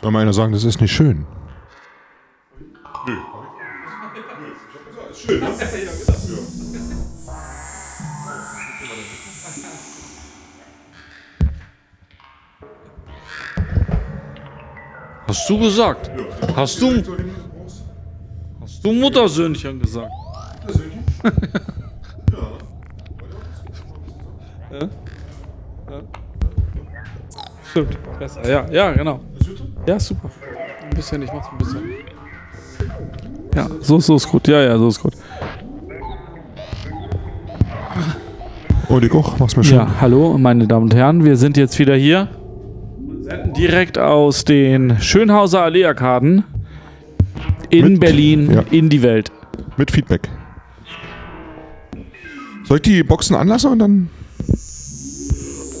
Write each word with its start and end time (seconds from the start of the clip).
Soll 0.00 0.12
mal 0.12 0.20
einer 0.20 0.32
sagen, 0.32 0.52
das 0.52 0.64
ist 0.64 0.80
nicht 0.80 0.92
schön? 0.92 1.26
Hast 15.28 15.50
du 15.50 15.58
gesagt? 15.58 16.10
Hast 16.56 16.80
du, 16.80 17.02
hast 18.62 18.82
du 18.82 18.92
Muttersöhnchen 18.92 19.78
gesagt? 19.78 20.10
ja? 24.72 24.78
Ja. 24.80 26.00
Stimmt. 27.70 27.98
Besser. 28.18 28.48
Ja, 28.48 28.66
ja, 28.70 28.92
genau. 28.92 29.20
Ja, 29.86 30.00
super. 30.00 30.30
Ein 30.82 30.90
bisschen, 30.96 31.20
ich 31.20 31.30
mach's 31.30 31.48
ein 31.52 31.58
bisschen. 31.58 31.82
Ja, 33.54 33.66
so, 33.82 34.00
so 34.00 34.16
ist 34.16 34.28
gut. 34.28 34.48
Ja, 34.48 34.62
ja, 34.62 34.78
so 34.78 34.88
ist 34.88 35.02
gut. 35.02 35.12
Oh, 38.88 38.98
die 38.98 39.08
Koch, 39.10 39.38
mach's 39.38 39.54
mir 39.54 39.64
schön. 39.64 39.76
Ja, 39.76 40.00
hallo, 40.00 40.38
meine 40.38 40.66
Damen 40.66 40.84
und 40.84 40.94
Herren. 40.94 41.22
Wir 41.22 41.36
sind 41.36 41.58
jetzt 41.58 41.78
wieder 41.78 41.96
hier 41.96 42.28
senden 43.28 43.52
direkt 43.54 43.98
aus 43.98 44.44
den 44.44 44.98
Schönhauser 45.00 45.62
Allee-Arkaden 45.62 46.44
in 47.70 47.92
Mit- 47.92 48.00
Berlin 48.00 48.50
ja. 48.50 48.64
in 48.70 48.88
die 48.88 49.02
Welt. 49.02 49.30
Mit 49.76 49.90
Feedback. 49.90 50.28
Soll 52.64 52.78
ich 52.78 52.82
die 52.82 53.02
Boxen 53.02 53.36
anlassen 53.36 53.72
und 53.72 53.78
dann. 53.78 54.08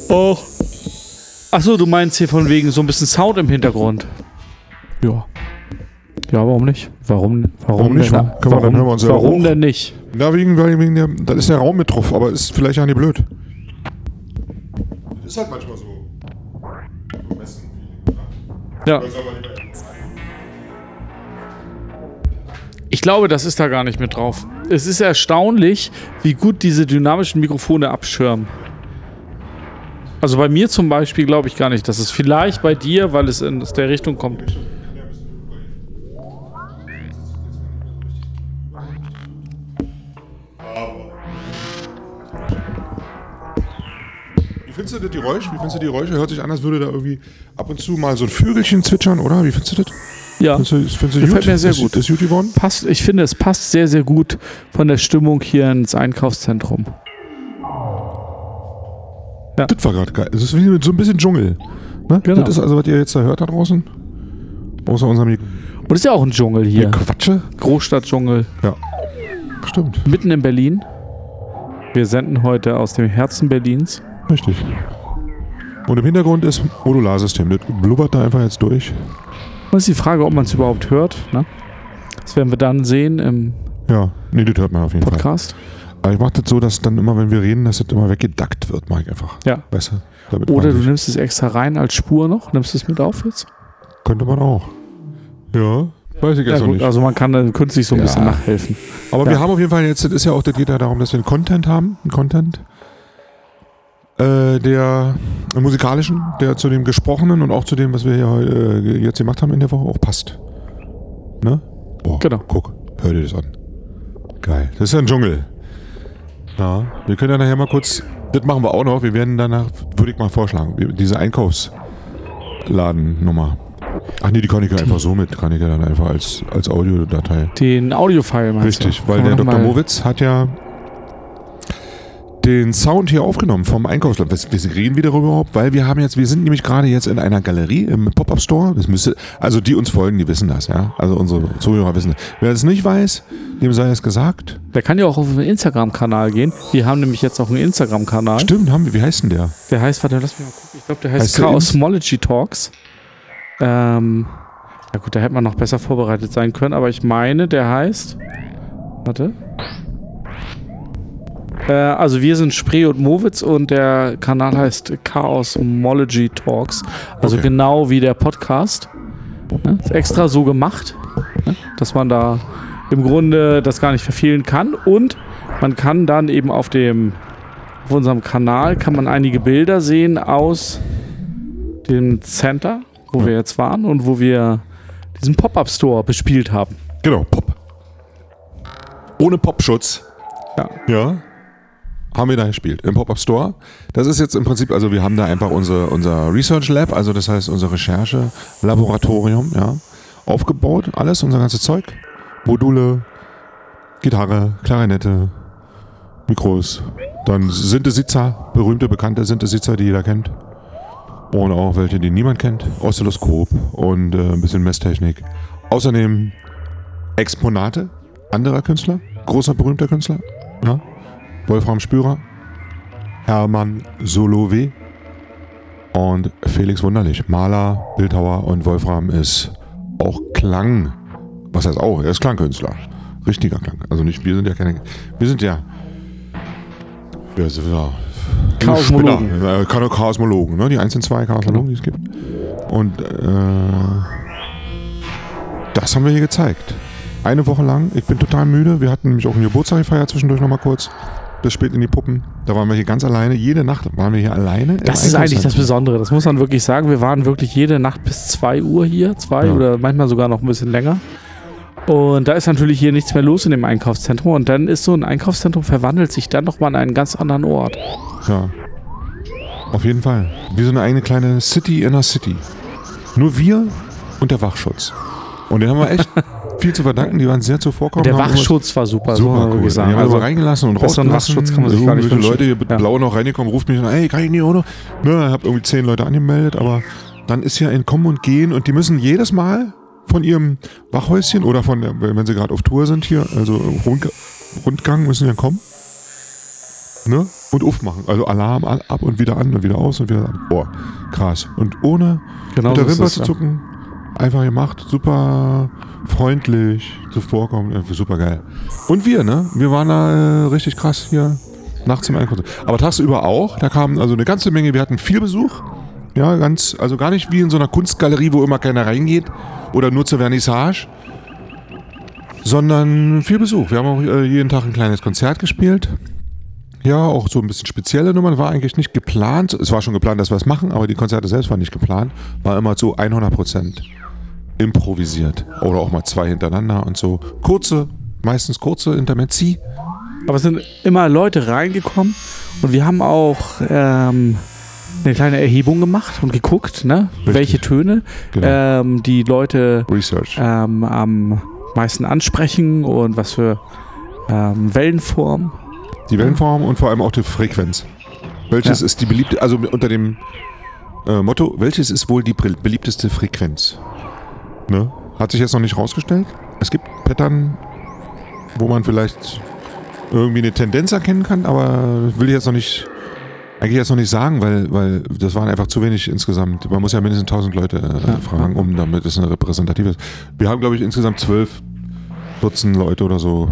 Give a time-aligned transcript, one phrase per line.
[0.08, 0.36] Oh.
[1.50, 4.06] Achso, du meinst hier von wegen so ein bisschen Sound im Hintergrund.
[5.02, 5.26] Ja.
[6.30, 6.90] Ja, warum nicht?
[7.06, 8.12] Warum, warum, Warum nicht?
[8.12, 9.94] Denn, Können wir- dann warum, hören wir uns ja warum denn nicht?
[10.18, 11.08] Ja, wegen, wegen der.
[11.08, 13.22] Da ist der Raum mit drauf, aber ist vielleicht ja nicht blöd.
[15.22, 15.84] Das ist halt manchmal so.
[18.88, 19.02] Ja.
[22.88, 24.46] Ich glaube, das ist da gar nicht mit drauf.
[24.70, 28.48] Es ist erstaunlich, wie gut diese dynamischen Mikrofone abschirmen.
[30.22, 33.28] Also bei mir zum Beispiel glaube ich gar nicht, dass es vielleicht bei dir, weil
[33.28, 34.56] es in aus der Richtung kommt.
[44.78, 45.46] Findest du das Geräusch?
[45.46, 46.12] Wie findest du die Geräusche?
[46.12, 47.18] Hört sich an, als würde da irgendwie
[47.56, 49.44] ab und zu mal so ein Vögelchen zwitschern, oder?
[49.44, 49.92] Wie findest du das?
[50.38, 51.46] Ja, Findest du, findest du Gefällt gut?
[51.46, 51.96] mir sehr ist, gut.
[51.96, 52.52] Ist gut geworden?
[52.54, 54.38] passt, ich finde, es passt sehr, sehr gut
[54.70, 56.84] von der Stimmung hier ins Einkaufszentrum.
[59.56, 60.30] Das war gerade geil.
[60.32, 61.56] Es ist wie so ein bisschen Dschungel.
[62.08, 62.20] Ne?
[62.22, 62.42] Genau.
[62.42, 63.82] Das ist also, was ihr jetzt da hört da draußen.
[64.86, 65.38] Außer unserem Und
[65.90, 66.90] es ist ja auch ein Dschungel hier.
[66.92, 67.42] Quatsche.
[67.58, 68.46] Großstadtdschungel.
[68.62, 68.76] Ja.
[69.66, 70.06] Stimmt.
[70.06, 70.84] Mitten in Berlin.
[71.94, 74.00] Wir senden heute aus dem Herzen Berlins.
[74.30, 74.64] Richtig.
[75.86, 77.48] Und im Hintergrund ist Modularsystem.
[77.48, 78.92] Das blubbert da einfach jetzt durch.
[79.70, 81.16] Und ist die Frage, ob man es überhaupt hört.
[81.32, 81.44] Ne?
[82.22, 83.54] Das werden wir dann sehen im
[83.88, 85.12] Ja, nee, das hört man auf jeden Fall.
[85.14, 85.54] Podcast.
[86.02, 88.70] Aber ich mache das so, dass dann immer, wenn wir reden, dass das immer weggedackt
[88.70, 89.36] wird, mag ich einfach.
[89.44, 89.62] Ja.
[89.70, 89.92] Weißt
[90.30, 90.52] du?
[90.52, 92.52] Oder du nimmst es extra rein als Spur noch.
[92.52, 93.46] Nimmst es mit auf jetzt?
[94.04, 94.68] Könnte man auch.
[95.54, 95.88] Ja,
[96.20, 96.84] weiß ich Ja, jetzt noch gut, nicht.
[96.84, 98.04] also man kann dann künstlich so ein Ja.
[98.04, 98.76] bisschen nachhelfen.
[99.10, 99.30] Aber ja.
[99.30, 101.12] wir haben auf jeden Fall jetzt, das ist ja auch, das geht ja darum, dass
[101.12, 101.96] wir einen Content haben.
[102.04, 102.60] Einen Content.
[104.18, 105.14] Äh, der
[105.54, 108.26] musikalischen, der zu dem gesprochenen und auch zu dem, was wir hier
[108.84, 110.38] äh, jetzt gemacht haben in der Woche, auch passt.
[111.44, 111.60] Ne?
[112.02, 112.40] Boah, Genau.
[112.48, 113.46] guck, hör dir das an.
[114.42, 114.70] Geil.
[114.72, 115.44] Das ist ja ein Dschungel.
[116.58, 118.02] Ja, wir können ja nachher mal kurz,
[118.32, 123.56] das machen wir auch noch, wir werden danach, würde ich mal vorschlagen, diese Einkaufsladennummer.
[124.22, 126.42] Ach nee, die kann ich ja einfach so mit, kann ich ja dann einfach als,
[126.50, 127.48] als Audiodatei.
[127.60, 129.08] Den Audiofile meinst Richtig, du?
[129.08, 129.58] weil der Dr.
[129.60, 130.48] Mowitz hat ja
[132.48, 134.32] den Sound hier aufgenommen vom Einkaufsland.
[134.32, 137.18] Wir reden wieder darüber überhaupt, weil wir haben jetzt, wir sind nämlich gerade jetzt in
[137.18, 138.74] einer Galerie im Pop-Up Store.
[138.74, 140.94] Das müsste, also die uns folgen, die wissen das, ja.
[140.96, 142.22] Also unsere Zuhörer wissen das.
[142.40, 143.22] Wer es nicht weiß,
[143.60, 144.58] dem sei es gesagt.
[144.74, 146.54] Der kann ja auch auf den Instagram-Kanal gehen.
[146.72, 148.40] Wir haben nämlich jetzt auch einen Instagram-Kanal.
[148.40, 148.94] Stimmt, haben wir.
[148.94, 149.50] Wie heißt denn der?
[149.70, 150.78] Der heißt, warte, lass mich mal gucken.
[150.78, 152.72] Ich glaube, der heißt, Heißt Chaosmology Talks.
[153.60, 154.26] Ähm,
[154.94, 158.16] ja gut, da hätte man noch besser vorbereitet sein können, aber ich meine, der heißt.
[159.04, 159.34] Warte.
[161.68, 166.82] Äh, also wir sind Spree und Mowitz und der Kanal heißt Chaosmology Talks.
[167.20, 167.48] Also Okay.
[167.48, 168.88] genau wie der Podcast.
[169.64, 169.78] Ne?
[169.82, 170.94] Ist extra so gemacht,
[171.46, 171.54] ne?
[171.78, 172.38] dass man da
[172.90, 174.74] im Grunde das gar nicht verfehlen kann.
[174.74, 175.16] Und
[175.60, 177.12] man kann dann eben auf dem
[177.84, 180.78] auf unserem Kanal kann man einige Bilder sehen aus
[181.88, 182.82] dem Center,
[183.12, 184.60] wo wir jetzt waren und wo wir
[185.18, 186.76] diesen Pop-Up-Store bespielt haben.
[187.02, 187.54] Genau, Pop.
[189.18, 190.04] Ohne Popschutz.
[190.58, 190.68] Ja.
[190.86, 191.16] Ja.
[192.16, 193.54] Haben wir da gespielt im Pop-Up Store.
[193.92, 197.12] Das ist jetzt im Prinzip, also wir haben da einfach unser, unser Research Lab, also
[197.12, 199.76] das heißt unser Recherche-Laboratorium, ja,
[200.26, 200.90] aufgebaut.
[200.94, 201.84] Alles, unser ganzes Zeug.
[202.44, 203.02] Module,
[204.00, 205.28] Gitarre, Klarinette,
[206.28, 206.82] Mikros,
[207.26, 210.30] dann Synthesizer, berühmte, bekannte Synthesizer, die jeder kennt.
[211.32, 212.64] Und auch welche, die niemand kennt.
[212.80, 215.22] Oszilloskop und äh, ein bisschen Messtechnik.
[215.68, 216.32] Außerdem
[217.16, 217.90] Exponate
[218.30, 220.18] anderer Künstler, großer berühmter Künstler.
[220.64, 220.80] Ja.
[221.48, 222.18] Wolfram Spürer.
[223.24, 224.72] Hermann Solowe
[225.92, 229.52] und Felix Wunderlich, Maler, Bildhauer und Wolfram ist
[230.02, 230.92] auch Klang.
[231.52, 232.02] Was heißt auch?
[232.02, 232.74] Er ist Klangkünstler.
[233.26, 233.78] Richtiger Klang.
[233.90, 234.80] Also nicht, wir sind ja keine.
[235.18, 235.58] Wir sind ja.
[237.36, 237.88] Wir sind ja.
[238.60, 239.28] Chaosmologen.
[239.28, 240.68] Spinner, äh, Chaos- Chaosmologen, ne?
[240.68, 241.98] Die einzelnen zwei Chaosmologen, die es gibt.
[242.70, 243.04] Und äh,
[245.74, 246.74] das haben wir hier gezeigt.
[247.24, 247.90] Eine Woche lang.
[247.94, 248.80] Ich bin total müde.
[248.80, 250.90] Wir hatten nämlich auch einen Geburtstag gefeiert zwischendurch nochmal kurz.
[251.42, 252.24] Bis spät in die Puppen.
[252.46, 253.34] Da waren wir hier ganz alleine.
[253.34, 254.76] Jede Nacht waren wir hier alleine.
[254.78, 255.54] Das ist eigentlich das.
[255.54, 255.98] Besondere.
[255.98, 256.90] Das muss man wirklich sagen.
[256.90, 259.16] Wir waren wirklich jede Nacht bis 2 Uhr hier.
[259.16, 259.52] Zwei Ja.
[259.52, 260.98] oder manchmal sogar noch ein bisschen länger.
[261.86, 264.32] Und da ist natürlich hier nichts mehr los in dem Einkaufszentrum.
[264.32, 267.76] Und dann ist so ein Einkaufszentrum verwandelt sich dann nochmal an einen ganz anderen Ort.
[268.28, 268.50] Ja.
[269.72, 270.30] Auf jeden Fall.
[270.56, 272.34] Wie so eine eigene kleine City in a City.
[273.16, 273.64] Nur wir
[274.20, 274.92] und der Wachschutz.
[275.50, 276.08] Und den haben wir echt
[276.58, 277.18] viel zu verdanken.
[277.18, 278.06] Die waren sehr zuvorkommend.
[278.06, 279.52] Der Wachschutz war super, so Super man cool.
[279.54, 279.92] wirklich Die sagen.
[279.92, 281.12] haben also Also, reingelassen und rausgelassen.
[281.12, 282.30] Wachschutz kann man sich gar nicht wünschen.
[282.30, 282.76] Leute hier mit Ja.
[282.76, 284.64] blau noch reingekommen, ruft mich an, hey, kann ich nicht auch noch?
[285.04, 286.82] Ne, hab irgendwie zehn Leute angemeldet, aber
[287.26, 289.72] dann ist ja ein Kommen und Gehen und die müssen jedes Mal
[290.06, 290.56] von ihrem
[290.90, 294.08] Wachhäuschen oder von, wenn sie gerade auf Tour sind hier, also Rund,
[294.64, 295.60] Rundgang müssen ja kommen.
[297.06, 297.26] Ne?
[297.52, 298.04] Und aufmachen.
[298.06, 300.40] Also Alarm ab und wieder an und wieder aus und wieder an.
[300.50, 300.70] Boah,
[301.12, 301.48] krass.
[301.56, 302.20] Und ohne
[302.54, 303.60] genau mit der so Wimper zu ja.
[304.16, 305.70] Einfach gemacht, super
[306.06, 308.42] freundlich, zuvorkommen, äh, super geil.
[308.88, 309.46] Und wir, ne?
[309.54, 311.38] Wir waren da äh, richtig krass hier
[311.86, 312.44] nachts im Einkaufen.
[312.66, 315.62] Aber tagsüber auch, da kamen also eine ganze Menge, wir hatten viel Besuch.
[316.14, 319.26] Ja, ganz, also gar nicht wie in so einer Kunstgalerie, wo immer keiner reingeht
[319.72, 320.88] oder nur zur Vernissage,
[322.44, 323.70] sondern viel Besuch.
[323.70, 325.88] Wir haben auch äh, jeden Tag ein kleines Konzert gespielt.
[326.88, 328.38] Ja, auch so ein bisschen spezielle Nummern.
[328.38, 329.52] War eigentlich nicht geplant.
[329.52, 332.12] Es war schon geplant, dass wir es machen, aber die Konzerte selbst waren nicht geplant.
[332.42, 333.82] War immer so 100 Prozent
[334.56, 335.44] improvisiert.
[335.60, 337.20] Oder auch mal zwei hintereinander und so.
[337.42, 337.88] Kurze,
[338.24, 339.58] meistens kurze Intermezzi.
[340.26, 342.14] Aber es sind immer Leute reingekommen
[342.62, 344.36] und wir haben auch ähm,
[345.04, 347.34] eine kleine Erhebung gemacht und geguckt, ne, Richtig.
[347.34, 348.46] welche Töne Genau.
[348.48, 349.84] ähm, die Leute
[350.38, 351.42] ähm, am
[351.74, 353.60] meisten ansprechen und was für
[354.30, 355.52] ähm, Wellenform.
[356.10, 357.84] Die Wellenform und vor allem auch die Frequenz.
[358.50, 358.86] Welches Ja.
[358.86, 360.16] ist die beliebte, also unter dem
[361.06, 363.78] äh, Motto, welches ist wohl die bel- beliebteste Frequenz?
[364.70, 364.90] Ne?
[365.18, 366.26] Hat sich jetzt noch nicht rausgestellt.
[366.60, 367.56] Es gibt Pattern,
[368.58, 369.40] wo man vielleicht
[370.10, 372.86] irgendwie eine Tendenz erkennen kann, aber will ich jetzt noch nicht,
[373.60, 376.70] eigentlich jetzt noch nicht sagen, weil, weil das waren einfach zu wenig insgesamt.
[376.70, 378.16] Man muss ja mindestens 1000 Leute äh, Ja.
[378.18, 380.00] fragen, um damit es eine repräsentative ist.
[380.38, 381.62] Wir haben, glaube ich, insgesamt 12
[382.40, 383.48] Dutzend Leute oder so